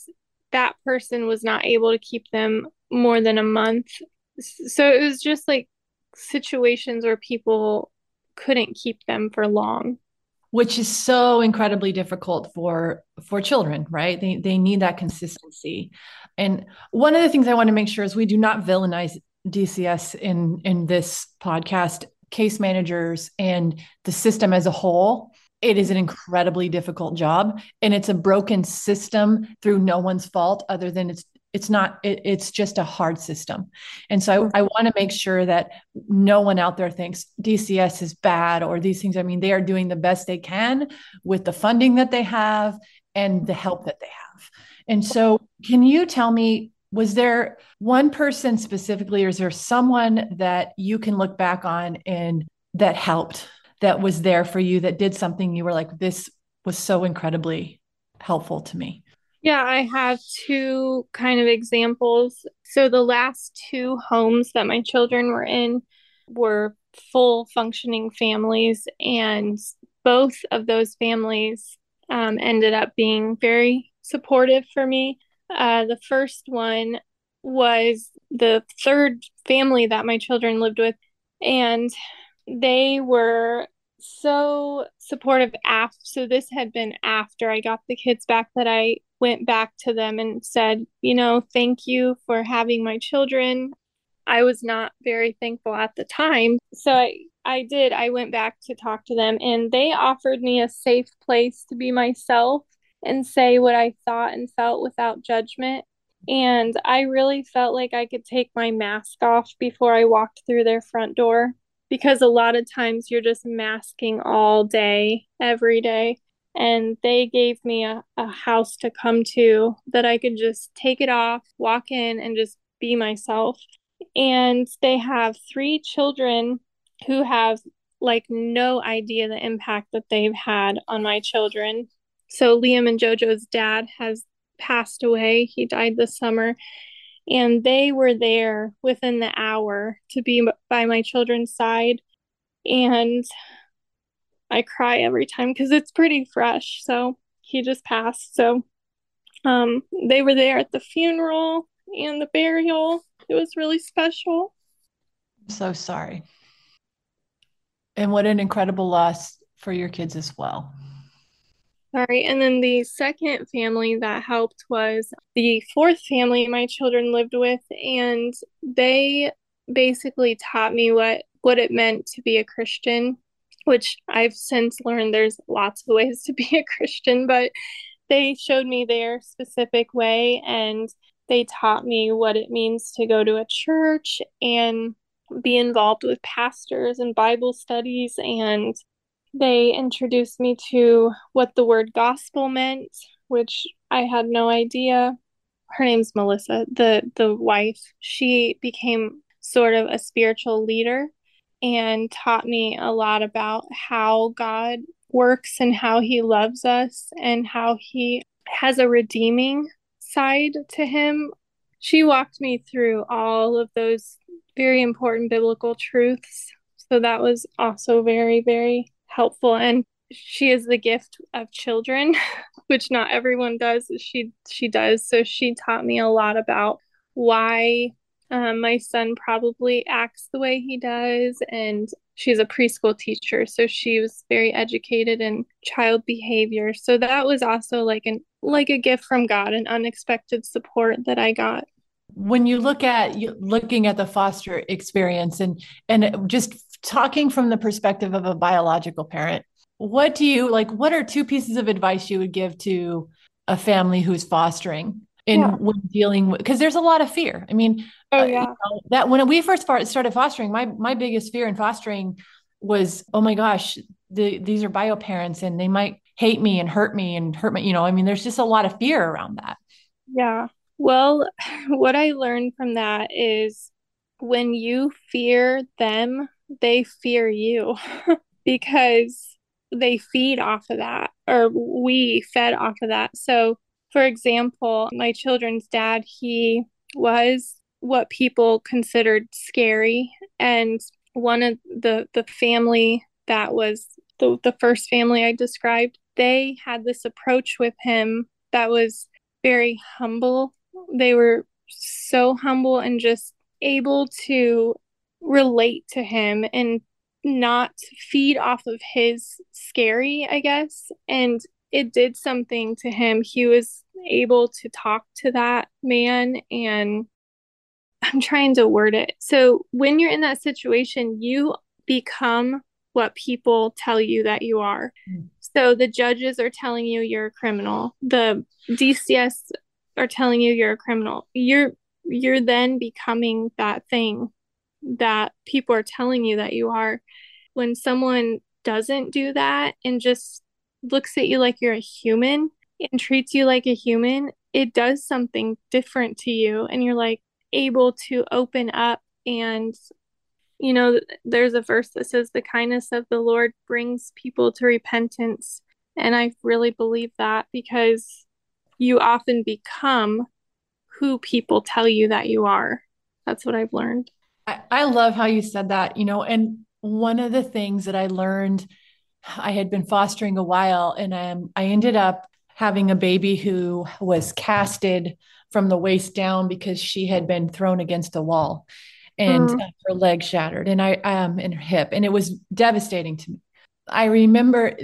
that 0.52 0.74
person 0.87 1.26
was 1.26 1.44
not 1.44 1.66
able 1.66 1.92
to 1.92 1.98
keep 1.98 2.30
them 2.30 2.68
more 2.90 3.20
than 3.20 3.37
a 3.37 3.42
month. 3.42 3.88
So 4.40 4.90
it 4.90 5.02
was 5.02 5.20
just 5.20 5.46
like 5.46 5.68
situations 6.16 7.04
where 7.04 7.18
people 7.18 7.90
couldn't 8.37 8.74
keep 8.74 9.04
them 9.06 9.28
for 9.30 9.46
long 9.46 9.98
which 10.55 10.79
is 10.79 10.87
so 10.87 11.40
incredibly 11.40 11.90
difficult 11.90 12.53
for 12.55 13.03
for 13.25 13.40
children 13.40 13.85
right? 13.90 14.21
They 14.21 14.37
they 14.37 14.57
need 14.57 14.81
that 14.81 14.99
consistency. 14.99 15.90
And 16.38 16.67
one 16.93 17.17
of 17.17 17.23
the 17.23 17.29
things 17.29 17.49
i 17.49 17.55
want 17.55 17.67
to 17.67 17.73
make 17.73 17.88
sure 17.88 18.05
is 18.05 18.14
we 18.14 18.25
do 18.25 18.38
not 18.38 18.64
villainize 18.64 19.17
dcs 19.49 20.14
in 20.14 20.61
in 20.64 20.87
this 20.87 21.27
podcast 21.43 22.05
case 22.31 22.61
managers 22.61 23.33
and 23.37 23.81
the 24.05 24.12
system 24.12 24.53
as 24.53 24.67
a 24.67 24.71
whole. 24.71 25.33
It 25.61 25.77
is 25.77 25.90
an 25.90 25.97
incredibly 25.97 26.69
difficult 26.69 27.17
job 27.17 27.61
and 27.83 27.93
it's 27.93 28.09
a 28.09 28.14
broken 28.14 28.62
system 28.62 29.49
through 29.61 29.81
no 29.81 29.99
one's 29.99 30.27
fault 30.27 30.64
other 30.69 30.93
than 30.93 31.11
it's 31.11 31.25
it's 31.55 31.71
not 31.71 31.99
it, 32.03 32.21
it's 32.25 32.51
just 32.51 32.77
a 32.77 32.85
hard 32.85 33.19
system. 33.19 33.71
And 34.11 34.23
so 34.23 34.51
i, 34.55 34.59
I 34.59 34.62
want 34.62 34.87
to 34.87 34.93
make 34.95 35.11
sure 35.11 35.47
that 35.47 35.71
no 36.09 36.43
one 36.43 36.59
out 36.59 36.77
there 36.77 36.90
thinks 36.90 37.27
dcs 37.40 38.03
is 38.03 38.14
bad 38.14 38.62
or 38.62 38.81
these 38.81 39.01
things 39.01 39.17
i 39.17 39.23
mean 39.23 39.40
they 39.40 39.53
are 39.53 39.61
doing 39.61 39.88
the 39.88 39.97
best 39.97 40.27
they 40.27 40.38
can 40.38 40.88
with 41.23 41.45
the 41.45 41.53
funding 41.53 41.95
that 41.95 42.11
they 42.11 42.23
have 42.23 42.79
and 43.14 43.47
the 43.47 43.55
help 43.55 43.87
that 43.87 44.01
they 44.01 44.07
have. 44.09 44.51
And 44.88 45.05
so 45.05 45.40
can 45.64 45.83
you 45.83 46.07
tell 46.07 46.31
me 46.31 46.73
was 46.90 47.14
there 47.14 47.59
one 47.79 48.11
person 48.11 48.57
specifically 48.57 49.25
or 49.25 49.29
is 49.29 49.38
there 49.38 49.51
someone 49.51 50.29
that 50.37 50.73
you 50.77 50.99
can 50.99 51.17
look 51.17 51.37
back 51.37 51.64
on 51.64 51.99
and 52.07 52.45
that 52.75 52.97
helped 52.97 53.49
that 53.81 54.01
was 54.01 54.23
there 54.23 54.45
for 54.45 54.61
you 54.61 54.81
that 54.81 54.99
did 54.99 55.14
something 55.14 55.55
you 55.55 55.64
were 55.64 55.73
like 55.73 55.99
this 55.99 56.31
was 56.64 56.79
so 56.79 57.05
incredibly 57.05 57.81
helpful 58.21 58.61
to 58.61 58.77
me 58.77 59.04
yeah, 59.44 59.62
I 59.62 59.83
have 59.83 60.20
two 60.46 61.07
kind 61.12 61.38
of 61.38 61.46
examples. 61.46 62.46
So 62.64 62.88
the 62.88 63.02
last 63.02 63.62
two 63.70 63.98
homes 63.98 64.52
that 64.54 64.66
my 64.66 64.80
children 64.80 65.28
were 65.28 65.44
in 65.44 65.83
were 66.26 66.74
full 67.12 67.46
functioning 67.52 68.11
families, 68.11 68.88
and 68.98 69.59
both 70.02 70.35
of 70.50 70.64
those 70.64 70.94
families 70.94 71.76
um, 72.09 72.38
ended 72.40 72.72
up 72.72 72.94
being 72.96 73.37
very 73.38 73.92
supportive 74.00 74.64
for 74.72 74.87
me. 74.87 75.18
Uh, 75.54 75.85
the 75.85 75.98
first 76.09 76.44
one 76.46 76.98
was 77.42 78.09
the 78.30 78.62
third 78.83 79.24
family 79.46 79.88
that 79.88 80.07
my 80.07 80.16
children 80.16 80.59
lived 80.59 80.78
with, 80.78 80.96
and 81.42 81.90
they 82.48 82.98
were 82.98 83.68
so 83.98 84.87
supportive 84.98 85.52
after 85.64 85.96
so 86.02 86.26
this 86.26 86.46
had 86.50 86.70
been 86.72 86.92
after 87.02 87.50
i 87.50 87.59
got 87.61 87.80
the 87.88 87.96
kids 87.96 88.26
back 88.26 88.50
that 88.54 88.66
i 88.68 88.96
went 89.20 89.46
back 89.46 89.72
to 89.81 89.92
them 89.92 90.18
and 90.18 90.44
said, 90.44 90.87
you 91.00 91.14
know, 91.14 91.42
thank 91.53 91.87
you 91.87 92.16
for 92.27 92.42
having 92.42 92.85
my 92.85 92.98
children. 92.98 93.72
I 94.27 94.42
was 94.42 94.62
not 94.62 94.92
very 95.03 95.37
thankful 95.40 95.74
at 95.74 95.94
the 95.96 96.05
time. 96.05 96.59
So 96.72 96.92
I, 96.92 97.14
I 97.44 97.64
did. 97.64 97.92
I 97.92 98.11
went 98.11 98.33
back 98.33 98.57
to 98.64 98.74
talk 98.74 99.05
to 99.07 99.14
them 99.14 99.38
and 99.40 99.70
they 99.70 99.92
offered 99.92 100.40
me 100.40 100.61
a 100.61 100.68
safe 100.68 101.09
place 101.24 101.64
to 101.68 101.77
be 101.77 101.92
myself 101.92 102.62
and 103.05 103.27
say 103.27 103.59
what 103.59 103.74
I 103.74 103.94
thought 104.05 104.33
and 104.33 104.50
felt 104.53 104.83
without 104.83 105.22
judgment. 105.22 105.85
And 106.27 106.74
I 106.87 107.03
really 107.03 107.44
felt 107.44 107.74
like 107.74 107.92
I 107.92 108.07
could 108.07 108.24
take 108.24 108.50
my 108.55 108.70
mask 108.70 109.22
off 109.22 109.53
before 109.61 109.94
I 109.94 110.05
walked 110.05 110.42
through 110.46 110.64
their 110.64 110.81
front 110.81 111.16
door 111.16 111.53
because 111.90 112.22
a 112.22 112.27
lot 112.27 112.57
of 112.57 112.66
times 112.72 113.11
you're 113.11 113.20
just 113.20 113.44
masking 113.44 114.20
all 114.22 114.64
day, 114.64 115.27
every 115.38 115.83
day 115.83 116.16
and 116.55 116.97
they 117.03 117.27
gave 117.27 117.64
me 117.64 117.85
a, 117.85 118.05
a 118.17 118.27
house 118.27 118.77
to 118.79 118.90
come 118.90 119.25
to 119.35 119.75
that 119.88 120.05
I 120.05 120.19
could 120.19 120.37
just 120.37 120.75
take 120.75 121.01
it 121.01 121.09
off, 121.09 121.43
walk 121.59 121.90
in, 121.90 122.21
and 122.21 122.37
just 122.37 122.59
be 122.81 122.95
myself. 122.95 123.61
And 124.14 124.67
they 124.81 124.99
have 124.99 125.37
three 125.53 125.81
children 125.81 126.61
who 127.07 127.23
have 127.23 127.59
like 128.01 128.27
no 128.29 128.83
idea 128.83 129.29
the 129.29 129.45
impact 129.45 129.88
that 129.93 130.05
they've 130.11 130.35
had 130.35 130.79
on 130.87 131.03
my 131.03 131.21
children. 131.21 131.88
So 132.29 132.61
Liam 132.61 132.88
and 132.88 133.01
JoJo's 133.01 133.47
dad 133.47 133.87
has 133.99 134.25
passed 134.59 135.03
away. 135.03 135.47
He 135.47 135.67
died 135.67 135.97
this 135.97 136.17
summer. 136.17 136.57
And 137.27 137.64
they 137.64 137.90
were 137.90 138.14
there 138.14 138.75
within 138.83 139.19
the 139.19 139.33
hour 139.35 139.99
to 140.11 140.23
be 140.23 140.47
by 140.69 140.85
my 140.85 141.01
children's 141.03 141.55
side. 141.55 142.03
And 142.67 143.25
I 144.50 144.62
cry 144.62 144.98
every 144.98 145.26
time 145.26 145.52
because 145.52 145.70
it's 145.70 145.90
pretty 145.90 146.28
fresh. 146.33 146.83
So 146.85 147.18
he 147.40 147.62
just 147.62 147.85
passed. 147.85 148.35
So 148.35 148.64
um, 149.44 149.83
they 150.09 150.22
were 150.22 150.35
there 150.35 150.59
at 150.59 150.72
the 150.72 150.80
funeral 150.80 151.68
and 151.96 152.20
the 152.20 152.28
burial. 152.33 153.04
It 153.28 153.35
was 153.35 153.57
really 153.57 153.78
special. 153.78 154.54
I'm 155.42 155.50
so 155.50 155.72
sorry. 155.72 156.22
And 157.96 158.11
what 158.11 158.26
an 158.26 158.40
incredible 158.40 158.88
loss 158.88 159.38
for 159.57 159.72
your 159.72 159.88
kids 159.88 160.16
as 160.16 160.37
well. 160.37 160.72
Sorry. 161.94 162.24
And 162.24 162.42
then 162.42 162.61
the 162.61 162.83
second 162.83 163.46
family 163.50 163.96
that 163.96 164.24
helped 164.24 164.64
was 164.68 165.12
the 165.37 165.62
fourth 165.72 166.00
family 166.00 166.48
my 166.48 166.66
children 166.66 167.12
lived 167.12 167.35
with. 167.35 167.61
And 167.70 168.35
they 168.62 169.30
basically 169.72 170.37
taught 170.52 170.74
me 170.74 170.90
what, 170.90 171.22
what 171.42 171.59
it 171.59 171.70
meant 171.70 172.07
to 172.07 172.22
be 172.22 172.38
a 172.38 172.44
Christian 172.44 173.16
which 173.64 173.96
I've 174.09 174.35
since 174.35 174.79
learned 174.85 175.12
there's 175.12 175.40
lots 175.48 175.83
of 175.83 175.94
ways 175.94 176.22
to 176.24 176.33
be 176.33 176.48
a 176.53 176.64
Christian, 176.77 177.27
but 177.27 177.50
they 178.09 178.35
showed 178.35 178.66
me 178.66 178.85
their 178.85 179.20
specific 179.22 179.94
way 179.94 180.42
and 180.46 180.88
they 181.29 181.44
taught 181.44 181.85
me 181.85 182.12
what 182.12 182.37
it 182.37 182.50
means 182.50 182.92
to 182.92 183.07
go 183.07 183.24
to 183.24 183.37
a 183.37 183.46
church 183.48 184.20
and 184.42 184.94
be 185.42 185.57
involved 185.57 186.03
with 186.05 186.20
pastors 186.22 186.98
and 186.98 187.14
Bible 187.14 187.55
studies. 187.55 188.14
And 188.18 188.74
they 189.33 189.70
introduced 189.70 190.38
me 190.38 190.57
to 190.70 191.12
what 191.33 191.55
the 191.55 191.64
word 191.64 191.92
gospel 191.94 192.48
meant, 192.48 192.94
which 193.29 193.66
I 193.90 194.03
had 194.03 194.27
no 194.27 194.50
idea. 194.50 195.14
Her 195.70 195.85
name's 195.85 196.12
Melissa, 196.14 196.66
the 196.70 197.11
the 197.16 197.35
wife. 197.35 197.81
She 198.00 198.59
became 198.61 199.22
sort 199.40 199.74
of 199.74 199.88
a 199.88 199.98
spiritual 199.98 200.64
leader 200.64 201.09
and 201.64 202.11
taught 202.11 202.44
me 202.44 202.77
a 202.79 202.90
lot 202.90 203.22
about 203.22 203.64
how 203.72 204.35
God 204.37 204.81
works 205.11 205.57
and 205.61 205.74
how 205.74 206.00
he 206.00 206.20
loves 206.20 206.64
us 206.66 207.11
and 207.18 207.46
how 207.46 207.79
he 207.81 208.22
has 208.46 208.79
a 208.79 208.88
redeeming 208.88 209.70
side 209.98 210.53
to 210.68 210.85
him. 210.85 211.33
She 211.79 212.05
walked 212.05 212.38
me 212.38 212.59
through 212.70 213.05
all 213.09 213.57
of 213.57 213.70
those 213.74 214.18
very 214.59 214.83
important 214.83 215.31
biblical 215.31 215.74
truths. 215.74 216.53
So 216.90 217.00
that 217.00 217.22
was 217.22 217.46
also 217.59 218.03
very, 218.03 218.42
very 218.42 218.92
helpful. 219.07 219.57
And 219.57 219.87
she 220.12 220.50
is 220.50 220.66
the 220.66 220.77
gift 220.77 221.16
of 221.33 221.50
children, 221.50 222.14
which 222.66 222.90
not 222.90 223.11
everyone 223.11 223.57
does. 223.57 223.90
She 223.98 224.33
she 224.50 224.68
does. 224.68 225.09
So 225.09 225.24
she 225.24 225.55
taught 225.55 225.85
me 225.87 225.98
a 225.98 226.09
lot 226.09 226.37
about 226.37 226.79
why 227.14 227.92
um, 228.35 228.61
my 228.61 228.79
son 228.79 229.14
probably 229.14 229.87
acts 229.87 230.29
the 230.33 230.40
way 230.40 230.59
he 230.59 230.77
does, 230.77 231.38
and 231.51 231.88
she's 232.16 232.40
a 232.40 232.44
preschool 232.44 232.99
teacher, 232.99 233.47
so 233.47 233.68
she 233.68 234.01
was 234.01 234.25
very 234.29 234.53
educated 234.53 235.20
in 235.20 235.44
child 235.64 236.05
behavior. 236.05 236.75
So 236.75 236.99
that 236.99 237.27
was 237.27 237.42
also 237.42 237.85
like 237.85 238.07
an 238.07 238.25
like 238.42 238.70
a 238.70 238.79
gift 238.79 239.05
from 239.05 239.27
God, 239.27 239.55
an 239.55 239.68
unexpected 239.68 240.44
support 240.44 240.97
that 241.07 241.16
I 241.16 241.31
got 241.31 241.64
when 242.09 242.47
you 242.47 242.59
look 242.59 242.83
at 242.83 243.16
looking 243.40 243.87
at 243.87 243.97
the 243.97 244.07
foster 244.07 244.62
experience 244.68 245.40
and 245.40 245.62
and 245.88 246.29
just 246.29 246.55
talking 246.83 247.31
from 247.31 247.51
the 247.51 247.57
perspective 247.57 248.14
of 248.14 248.25
a 248.25 248.35
biological 248.35 249.05
parent 249.05 249.44
what 249.79 250.14
do 250.14 250.25
you 250.25 250.49
like 250.49 250.70
what 250.70 250.92
are 250.92 251.03
two 251.03 251.25
pieces 251.25 251.57
of 251.57 251.66
advice 251.66 252.11
you 252.11 252.20
would 252.20 252.31
give 252.31 252.57
to 252.57 253.09
a 253.49 253.57
family 253.57 254.01
who's 254.01 254.23
fostering 254.23 255.01
in 255.26 255.40
yeah. 255.40 255.54
when 255.54 255.80
dealing 255.90 256.28
with 256.28 256.38
because 256.38 256.58
there's 256.58 256.74
a 256.74 256.80
lot 256.80 257.00
of 257.00 257.10
fear. 257.10 257.46
I 257.48 257.54
mean 257.54 257.84
oh 258.12 258.24
yeah 258.24 258.42
uh, 258.42 258.46
you 258.46 258.46
know, 258.46 258.80
that 258.90 259.08
when 259.08 259.26
we 259.28 259.42
first 259.42 259.62
started 259.62 260.12
fostering 260.12 260.52
my 260.52 260.66
my 260.66 260.94
biggest 260.94 261.32
fear 261.32 261.46
in 261.46 261.54
fostering 261.54 262.18
was 262.60 263.04
oh 263.12 263.20
my 263.20 263.34
gosh 263.34 263.78
the, 264.10 264.38
these 264.38 264.62
are 264.62 264.68
bio 264.68 264.96
parents 264.96 265.42
and 265.42 265.58
they 265.58 265.68
might 265.68 265.96
hate 266.16 266.40
me 266.40 266.60
and 266.60 266.68
hurt 266.68 266.94
me 266.94 267.16
and 267.16 267.34
hurt 267.34 267.52
me 267.52 267.62
you 267.62 267.72
know 267.72 267.84
i 267.84 267.90
mean 267.90 268.04
there's 268.04 268.22
just 268.22 268.38
a 268.38 268.44
lot 268.44 268.64
of 268.64 268.78
fear 268.78 269.02
around 269.02 269.38
that. 269.38 269.56
Yeah. 270.06 270.48
Well 270.78 271.28
what 271.68 271.96
i 271.96 272.12
learned 272.12 272.54
from 272.56 272.74
that 272.74 273.08
is 273.10 273.70
when 274.18 274.54
you 274.54 274.92
fear 275.10 275.62
them 275.78 276.28
they 276.60 276.84
fear 276.84 277.28
you 277.28 277.76
because 278.44 279.37
they 279.74 279.98
feed 279.98 280.38
off 280.38 280.66
of 280.70 280.78
that 280.78 281.10
or 281.26 281.48
we 281.48 282.22
fed 282.32 282.54
off 282.54 282.76
of 282.82 282.90
that. 282.90 283.16
So 283.16 283.58
for 283.94 284.04
example 284.04 284.90
my 284.92 285.12
children's 285.12 285.66
dad 285.68 286.04
he 286.04 286.64
was 286.96 287.54
what 287.80 288.11
people 288.11 288.61
considered 288.61 289.26
scary 289.30 290.12
and 290.38 290.80
one 291.12 291.42
of 291.42 291.59
the 291.64 292.07
the 292.12 292.24
family 292.24 293.04
that 293.28 293.54
was 293.54 293.87
the, 294.18 294.37
the 294.42 294.54
first 294.59 294.90
family 294.90 295.24
i 295.24 295.33
described 295.33 295.96
they 296.16 296.57
had 296.64 296.85
this 296.85 297.04
approach 297.04 297.57
with 297.61 297.74
him 297.80 298.26
that 298.50 298.68
was 298.68 299.09
very 299.44 299.80
humble 299.98 300.52
they 300.92 301.14
were 301.14 301.46
so 301.68 302.35
humble 302.35 302.80
and 302.80 302.98
just 302.98 303.33
able 303.62 304.09
to 304.26 304.74
relate 305.20 305.85
to 305.88 306.02
him 306.02 306.44
and 306.52 306.80
not 307.24 307.72
feed 308.11 308.37
off 308.37 308.66
of 308.66 308.80
his 308.92 309.40
scary, 309.52 310.28
I 310.30 310.40
guess. 310.40 310.92
And 311.09 311.40
it 311.74 311.92
did 311.92 312.16
something 312.16 312.76
to 312.76 312.88
him. 312.88 313.20
He 313.20 313.46
was 313.46 313.82
able 314.08 314.46
to 314.46 314.68
talk 314.68 315.04
to 315.16 315.32
that 315.32 315.66
man 315.82 316.37
and 316.48 317.06
I'm 318.00 318.20
trying 318.20 318.54
to 318.54 318.68
word 318.68 318.94
it. 318.94 319.12
So 319.18 319.66
when 319.72 319.98
you're 319.98 320.12
in 320.12 320.20
that 320.20 320.40
situation, 320.40 321.20
you 321.20 321.56
become 321.84 322.62
what 322.92 323.16
people 323.16 323.74
tell 323.76 324.00
you 324.00 324.22
that 324.22 324.42
you 324.42 324.60
are. 324.60 324.92
Mm. 325.10 325.30
So 325.40 325.74
the 325.74 325.88
judges 325.88 326.38
are 326.38 326.50
telling 326.50 326.87
you 326.87 327.00
you're 327.00 327.26
a 327.26 327.32
criminal. 327.32 327.96
The 328.02 328.46
DCS 328.70 329.50
are 329.96 330.06
telling 330.06 330.40
you 330.40 330.54
you're 330.54 330.72
a 330.72 330.76
criminal. 330.76 331.26
You're 331.32 331.72
you're 332.04 332.40
then 332.40 332.78
becoming 332.78 333.50
that 333.58 333.82
thing 333.88 334.28
that 334.98 335.32
people 335.44 335.74
are 335.74 335.82
telling 335.82 336.24
you 336.24 336.37
that 336.37 336.52
you 336.52 336.70
are. 336.70 337.00
When 337.54 337.74
someone 337.74 338.38
doesn't 338.62 339.10
do 339.12 339.32
that 339.32 339.74
and 339.84 340.00
just 340.00 340.43
looks 340.90 341.16
at 341.18 341.29
you 341.29 341.38
like 341.38 341.57
you're 341.61 341.73
a 341.73 341.81
human 341.81 342.51
and 342.81 343.01
treats 343.01 343.35
you 343.35 343.44
like 343.44 343.66
a 343.66 343.75
human, 343.75 344.31
it 344.53 344.73
does 344.73 345.07
something 345.07 345.57
different 345.70 346.18
to 346.18 346.31
you. 346.31 346.66
And 346.66 346.83
you're 346.83 346.94
like 346.94 347.20
able 347.53 347.92
to 348.09 348.25
open 348.31 348.70
up. 348.70 349.01
And, 349.27 349.75
you 350.59 350.73
know, 350.73 351.01
there's 351.25 351.55
a 351.55 351.62
verse 351.62 351.90
that 351.94 352.07
says, 352.07 352.31
the 352.33 352.42
kindness 352.42 352.88
of 352.92 353.07
the 353.11 353.20
Lord 353.20 353.53
brings 353.66 354.12
people 354.16 354.53
to 354.53 354.66
repentance. 354.66 355.61
And 355.97 356.14
I 356.14 356.33
really 356.42 356.70
believe 356.70 357.12
that 357.18 357.47
because 357.53 358.27
you 358.79 358.99
often 358.99 359.42
become 359.44 360.27
who 360.99 361.18
people 361.18 361.62
tell 361.62 361.88
you 361.88 362.09
that 362.09 362.29
you 362.29 362.47
are. 362.47 362.83
That's 363.27 363.47
what 363.47 363.55
I've 363.55 363.73
learned. 363.73 364.11
I, 364.47 364.61
I 364.70 364.85
love 364.85 365.14
how 365.14 365.27
you 365.27 365.42
said 365.42 365.70
that, 365.70 365.97
you 365.97 366.05
know, 366.05 366.23
and 366.23 366.59
one 366.81 367.18
of 367.18 367.33
the 367.33 367.42
things 367.42 367.87
that 367.87 367.97
I 367.97 368.09
learned, 368.09 368.66
I 369.37 369.52
had 369.52 369.70
been 369.70 369.84
fostering 369.84 370.38
a 370.38 370.42
while 370.42 370.94
and 370.96 371.14
um, 371.14 371.50
I 371.56 371.66
ended 371.66 371.96
up 371.96 372.28
having 372.54 372.90
a 372.90 372.96
baby 372.96 373.37
who 373.37 373.87
was 374.00 374.32
casted 374.32 375.16
from 375.50 375.68
the 375.68 375.76
waist 375.76 376.14
down 376.14 376.48
because 376.48 376.80
she 376.80 377.06
had 377.06 377.26
been 377.26 377.48
thrown 377.48 377.80
against 377.80 378.16
a 378.16 378.22
wall 378.22 378.66
and 379.16 379.48
mm. 379.48 379.60
her 379.87 379.94
leg 379.94 380.22
shattered 380.22 380.68
and 380.68 380.82
I 380.82 380.94
um 380.94 381.38
in 381.38 381.52
her 381.52 381.60
hip 381.60 381.90
and 381.92 382.04
it 382.04 382.12
was 382.12 382.30
devastating 382.52 383.16
to 383.18 383.30
me. 383.30 383.38
I 383.88 384.06
remember 384.06 384.76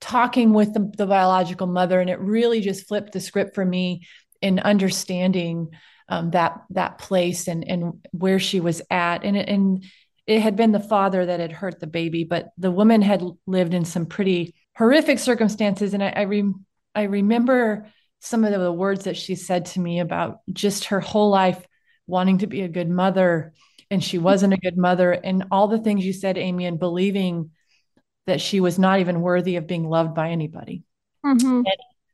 talking 0.00 0.52
with 0.52 0.74
the, 0.74 0.92
the 0.96 1.06
biological 1.06 1.66
mother 1.66 2.00
and 2.00 2.10
it 2.10 2.20
really 2.20 2.60
just 2.60 2.86
flipped 2.86 3.12
the 3.12 3.20
script 3.20 3.54
for 3.54 3.64
me 3.64 4.06
in 4.42 4.58
understanding 4.58 5.70
um, 6.08 6.30
that 6.32 6.62
that 6.70 6.98
place 6.98 7.48
and 7.48 7.66
and 7.68 8.06
where 8.12 8.38
she 8.38 8.60
was 8.60 8.82
at 8.90 9.24
and 9.24 9.36
and 9.36 9.84
it 10.26 10.40
had 10.40 10.56
been 10.56 10.72
the 10.72 10.80
father 10.80 11.26
that 11.26 11.40
had 11.40 11.52
hurt 11.52 11.80
the 11.80 11.86
baby 11.86 12.24
but 12.24 12.50
the 12.58 12.70
woman 12.70 13.02
had 13.02 13.22
lived 13.46 13.74
in 13.74 13.84
some 13.84 14.06
pretty 14.06 14.54
horrific 14.76 15.18
circumstances 15.18 15.94
and 15.94 16.02
I 16.02 16.12
I, 16.16 16.22
re- 16.22 16.52
I 16.94 17.02
remember 17.04 17.86
some 18.20 18.44
of 18.44 18.58
the 18.58 18.72
words 18.72 19.04
that 19.04 19.16
she 19.16 19.34
said 19.34 19.66
to 19.66 19.80
me 19.80 20.00
about 20.00 20.40
just 20.52 20.86
her 20.86 21.00
whole 21.00 21.30
life 21.30 21.64
wanting 22.06 22.38
to 22.38 22.46
be 22.46 22.62
a 22.62 22.68
good 22.68 22.88
mother 22.88 23.52
and 23.90 24.02
she 24.02 24.18
wasn't 24.18 24.54
a 24.54 24.58
good 24.58 24.76
mother 24.76 25.12
and 25.12 25.44
all 25.50 25.68
the 25.68 25.78
things 25.78 26.04
you 26.04 26.12
said 26.12 26.38
Amy 26.38 26.66
and 26.66 26.78
believing 26.78 27.50
that 28.26 28.40
she 28.40 28.60
was 28.60 28.78
not 28.78 29.00
even 29.00 29.20
worthy 29.20 29.56
of 29.56 29.66
being 29.66 29.88
loved 29.88 30.14
by 30.14 30.30
anybody. 30.30 30.82
Mm-hmm. 31.24 31.62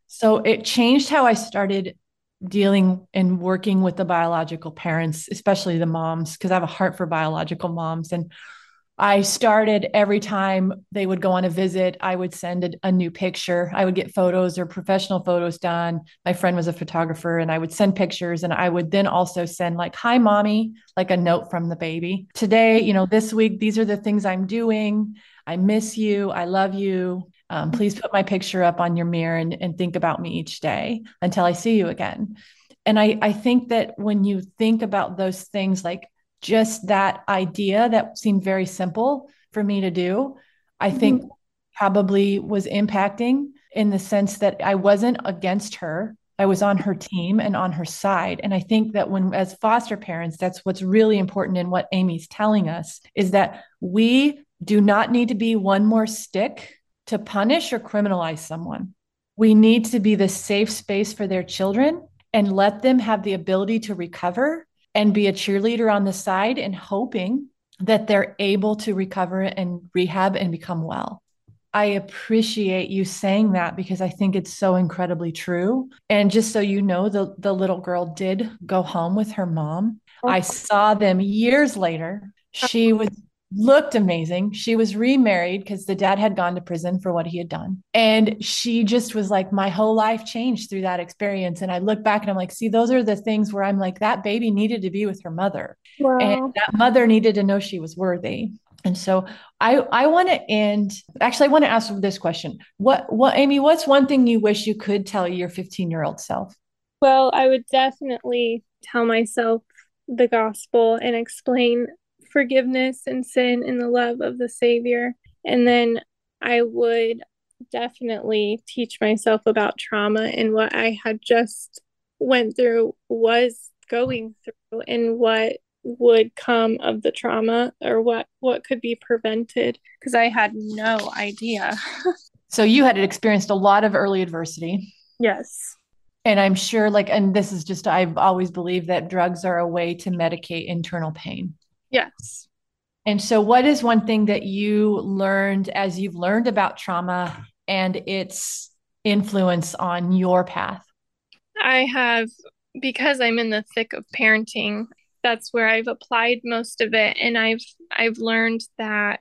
so 0.06 0.38
it 0.38 0.64
changed 0.64 1.10
how 1.10 1.26
I 1.26 1.34
started 1.34 1.98
dealing 2.46 3.06
and 3.14 3.40
working 3.40 3.82
with 3.82 3.96
the 3.96 4.04
biological 4.04 4.70
parents, 4.70 5.28
especially 5.30 5.78
the 5.78 5.86
moms, 5.86 6.32
because 6.32 6.50
I 6.50 6.54
have 6.54 6.62
a 6.62 6.66
heart 6.66 6.96
for 6.96 7.06
biological 7.06 7.68
moms. 7.68 8.12
And 8.12 8.32
I 8.98 9.22
started 9.22 9.88
every 9.94 10.20
time 10.20 10.84
they 10.92 11.06
would 11.06 11.20
go 11.20 11.32
on 11.32 11.44
a 11.44 11.50
visit, 11.50 11.96
I 12.00 12.14
would 12.14 12.34
send 12.34 12.64
a, 12.64 12.70
a, 12.82 12.92
new 12.92 13.10
picture. 13.10 13.70
I 13.74 13.84
would 13.84 13.94
get 13.94 14.14
photos 14.14 14.58
or 14.58 14.66
professional 14.66 15.24
photos 15.24 15.58
done. 15.58 16.02
My 16.24 16.34
friend 16.34 16.56
was 16.56 16.68
a 16.68 16.72
photographer 16.72 17.38
and 17.38 17.50
I 17.50 17.58
would 17.58 17.72
send 17.72 17.96
pictures 17.96 18.44
and 18.44 18.52
I 18.52 18.68
would 18.68 18.90
then 18.90 19.06
also 19.06 19.46
send 19.46 19.76
like, 19.76 19.96
hi, 19.96 20.18
mommy, 20.18 20.74
like 20.96 21.10
a 21.10 21.16
note 21.16 21.50
from 21.50 21.68
the 21.68 21.76
baby. 21.76 22.28
Today, 22.34 22.80
you 22.80 22.92
know, 22.92 23.06
this 23.06 23.32
week, 23.32 23.58
these 23.58 23.78
are 23.78 23.84
the 23.84 23.96
things 23.96 24.26
I'm 24.26 24.46
doing. 24.46 25.16
I 25.46 25.56
miss 25.56 25.96
you. 25.96 26.30
I 26.30 26.44
love 26.44 26.74
you. 26.74 27.28
Um, 27.52 27.70
please 27.70 28.00
put 28.00 28.14
my 28.14 28.22
picture 28.22 28.62
up 28.62 28.80
on 28.80 28.96
your 28.96 29.04
mirror 29.04 29.36
and, 29.36 29.52
and 29.60 29.76
think 29.76 29.94
about 29.94 30.22
me 30.22 30.30
each 30.30 30.60
day 30.60 31.02
until 31.20 31.44
I 31.44 31.52
see 31.52 31.76
you 31.76 31.88
again. 31.88 32.38
And 32.86 32.98
I, 32.98 33.18
I 33.20 33.34
think 33.34 33.68
that 33.68 33.92
when 33.98 34.24
you 34.24 34.40
think 34.40 34.80
about 34.80 35.18
those 35.18 35.42
things, 35.42 35.84
like 35.84 36.08
just 36.40 36.86
that 36.86 37.22
idea 37.28 37.90
that 37.90 38.16
seemed 38.16 38.42
very 38.42 38.64
simple 38.64 39.30
for 39.52 39.62
me 39.62 39.82
to 39.82 39.90
do, 39.90 40.38
I 40.80 40.88
mm-hmm. 40.88 40.98
think 40.98 41.24
probably 41.74 42.38
was 42.38 42.66
impacting 42.66 43.48
in 43.70 43.90
the 43.90 43.98
sense 43.98 44.38
that 44.38 44.62
I 44.64 44.76
wasn't 44.76 45.18
against 45.22 45.76
her. 45.76 46.16
I 46.38 46.46
was 46.46 46.62
on 46.62 46.78
her 46.78 46.94
team 46.94 47.38
and 47.38 47.54
on 47.54 47.72
her 47.72 47.84
side. 47.84 48.40
And 48.42 48.54
I 48.54 48.60
think 48.60 48.94
that 48.94 49.10
when, 49.10 49.34
as 49.34 49.56
foster 49.56 49.98
parents, 49.98 50.38
that's 50.38 50.64
what's 50.64 50.80
really 50.80 51.18
important 51.18 51.58
in 51.58 51.68
what 51.68 51.86
Amy's 51.92 52.28
telling 52.28 52.70
us 52.70 53.02
is 53.14 53.32
that 53.32 53.62
we 53.82 54.40
do 54.64 54.80
not 54.80 55.12
need 55.12 55.28
to 55.28 55.34
be 55.34 55.54
one 55.54 55.84
more 55.84 56.06
stick 56.06 56.78
to 57.12 57.18
punish 57.18 57.74
or 57.74 57.78
criminalize 57.78 58.38
someone. 58.38 58.94
We 59.36 59.54
need 59.54 59.84
to 59.86 60.00
be 60.00 60.14
the 60.14 60.28
safe 60.28 60.70
space 60.70 61.12
for 61.12 61.26
their 61.26 61.42
children 61.42 62.08
and 62.32 62.56
let 62.56 62.80
them 62.80 62.98
have 62.98 63.22
the 63.22 63.34
ability 63.34 63.80
to 63.80 63.94
recover 63.94 64.66
and 64.94 65.12
be 65.12 65.26
a 65.26 65.32
cheerleader 65.32 65.92
on 65.92 66.04
the 66.04 66.12
side 66.14 66.58
and 66.58 66.74
hoping 66.74 67.48
that 67.80 68.06
they're 68.06 68.34
able 68.38 68.76
to 68.76 68.94
recover 68.94 69.42
and 69.42 69.90
rehab 69.94 70.36
and 70.36 70.50
become 70.50 70.82
well. 70.82 71.22
I 71.74 71.84
appreciate 71.84 72.88
you 72.88 73.04
saying 73.04 73.52
that 73.52 73.76
because 73.76 74.00
I 74.00 74.08
think 74.08 74.34
it's 74.34 74.54
so 74.54 74.76
incredibly 74.76 75.32
true. 75.32 75.90
And 76.08 76.30
just 76.30 76.50
so 76.50 76.60
you 76.60 76.80
know, 76.80 77.10
the, 77.10 77.34
the 77.38 77.52
little 77.52 77.80
girl 77.80 78.06
did 78.06 78.50
go 78.64 78.80
home 78.82 79.14
with 79.14 79.32
her 79.32 79.46
mom. 79.46 80.00
I 80.24 80.38
oh. 80.38 80.42
saw 80.42 80.94
them 80.94 81.20
years 81.20 81.76
later. 81.76 82.32
She 82.52 82.94
was 82.94 83.10
looked 83.54 83.94
amazing. 83.94 84.52
She 84.52 84.76
was 84.76 84.96
remarried 84.96 85.62
because 85.62 85.86
the 85.86 85.94
dad 85.94 86.18
had 86.18 86.36
gone 86.36 86.54
to 86.54 86.60
prison 86.60 87.00
for 87.00 87.12
what 87.12 87.26
he 87.26 87.38
had 87.38 87.48
done. 87.48 87.82
And 87.94 88.44
she 88.44 88.84
just 88.84 89.14
was 89.14 89.30
like, 89.30 89.52
my 89.52 89.68
whole 89.68 89.94
life 89.94 90.24
changed 90.24 90.70
through 90.70 90.82
that 90.82 91.00
experience. 91.00 91.62
And 91.62 91.70
I 91.70 91.78
look 91.78 92.02
back 92.02 92.22
and 92.22 92.30
I'm 92.30 92.36
like, 92.36 92.52
see, 92.52 92.68
those 92.68 92.90
are 92.90 93.02
the 93.02 93.16
things 93.16 93.52
where 93.52 93.64
I'm 93.64 93.78
like, 93.78 94.00
that 94.00 94.22
baby 94.22 94.50
needed 94.50 94.82
to 94.82 94.90
be 94.90 95.06
with 95.06 95.22
her 95.24 95.30
mother. 95.30 95.76
Wow. 95.98 96.18
And 96.18 96.54
that 96.54 96.74
mother 96.74 97.06
needed 97.06 97.34
to 97.36 97.42
know 97.42 97.60
she 97.60 97.80
was 97.80 97.96
worthy. 97.96 98.52
And 98.84 98.98
so 98.98 99.26
I 99.60 99.76
I 99.76 100.08
want 100.08 100.28
to 100.28 100.50
end 100.50 100.92
actually 101.20 101.46
I 101.46 101.50
want 101.50 101.64
to 101.64 101.70
ask 101.70 101.92
this 102.00 102.18
question. 102.18 102.58
What 102.78 103.12
what 103.12 103.36
Amy, 103.36 103.60
what's 103.60 103.86
one 103.86 104.06
thing 104.06 104.26
you 104.26 104.40
wish 104.40 104.66
you 104.66 104.74
could 104.74 105.06
tell 105.06 105.28
your 105.28 105.48
15-year-old 105.48 106.18
self? 106.20 106.54
Well, 107.00 107.30
I 107.32 107.46
would 107.46 107.64
definitely 107.70 108.64
tell 108.82 109.04
myself 109.04 109.62
the 110.08 110.26
gospel 110.26 110.96
and 111.00 111.14
explain 111.14 111.86
forgiveness 112.32 113.02
and 113.06 113.24
sin 113.24 113.62
and 113.66 113.80
the 113.80 113.88
love 113.88 114.20
of 114.20 114.38
the 114.38 114.48
Savior. 114.48 115.14
And 115.44 115.66
then 115.66 116.00
I 116.40 116.62
would 116.62 117.22
definitely 117.70 118.62
teach 118.66 119.00
myself 119.00 119.42
about 119.46 119.78
trauma 119.78 120.22
and 120.22 120.52
what 120.52 120.74
I 120.74 120.98
had 121.02 121.20
just 121.22 121.80
went 122.18 122.56
through 122.56 122.94
was 123.08 123.70
going 123.88 124.34
through 124.44 124.80
and 124.86 125.18
what 125.18 125.56
would 125.84 126.34
come 126.36 126.78
of 126.80 127.02
the 127.02 127.10
trauma 127.10 127.72
or 127.80 128.00
what 128.00 128.26
what 128.40 128.64
could 128.64 128.80
be 128.80 128.94
prevented 129.00 129.78
because 129.98 130.14
I 130.14 130.28
had 130.28 130.52
no 130.54 131.12
idea. 131.16 131.76
so 132.48 132.62
you 132.62 132.84
had 132.84 132.98
experienced 132.98 133.50
a 133.50 133.54
lot 133.54 133.84
of 133.84 133.94
early 133.94 134.22
adversity. 134.22 134.94
Yes. 135.18 135.76
And 136.24 136.38
I'm 136.38 136.54
sure 136.54 136.88
like 136.88 137.10
and 137.10 137.34
this 137.34 137.52
is 137.52 137.64
just 137.64 137.88
I've 137.88 138.16
always 138.16 138.50
believed 138.50 138.86
that 138.88 139.10
drugs 139.10 139.44
are 139.44 139.58
a 139.58 139.66
way 139.66 139.94
to 139.96 140.10
medicate 140.10 140.66
internal 140.66 141.10
pain. 141.10 141.54
Yes. 141.92 142.48
And 143.06 143.20
so 143.20 143.40
what 143.40 143.64
is 143.64 143.82
one 143.82 144.06
thing 144.06 144.26
that 144.26 144.42
you 144.42 144.98
learned 145.00 145.68
as 145.68 145.98
you've 145.98 146.14
learned 146.14 146.48
about 146.48 146.76
trauma 146.76 147.46
and 147.68 147.96
its 147.96 148.70
influence 149.04 149.74
on 149.74 150.12
your 150.12 150.44
path? 150.44 150.84
I 151.60 151.84
have 151.84 152.28
because 152.80 153.20
I'm 153.20 153.38
in 153.38 153.50
the 153.50 153.64
thick 153.74 153.92
of 153.92 154.04
parenting, 154.16 154.86
that's 155.22 155.52
where 155.52 155.68
I've 155.68 155.88
applied 155.88 156.40
most 156.44 156.80
of 156.80 156.94
it 156.94 157.16
and 157.20 157.36
I've 157.36 157.64
I've 157.90 158.18
learned 158.18 158.62
that 158.78 159.20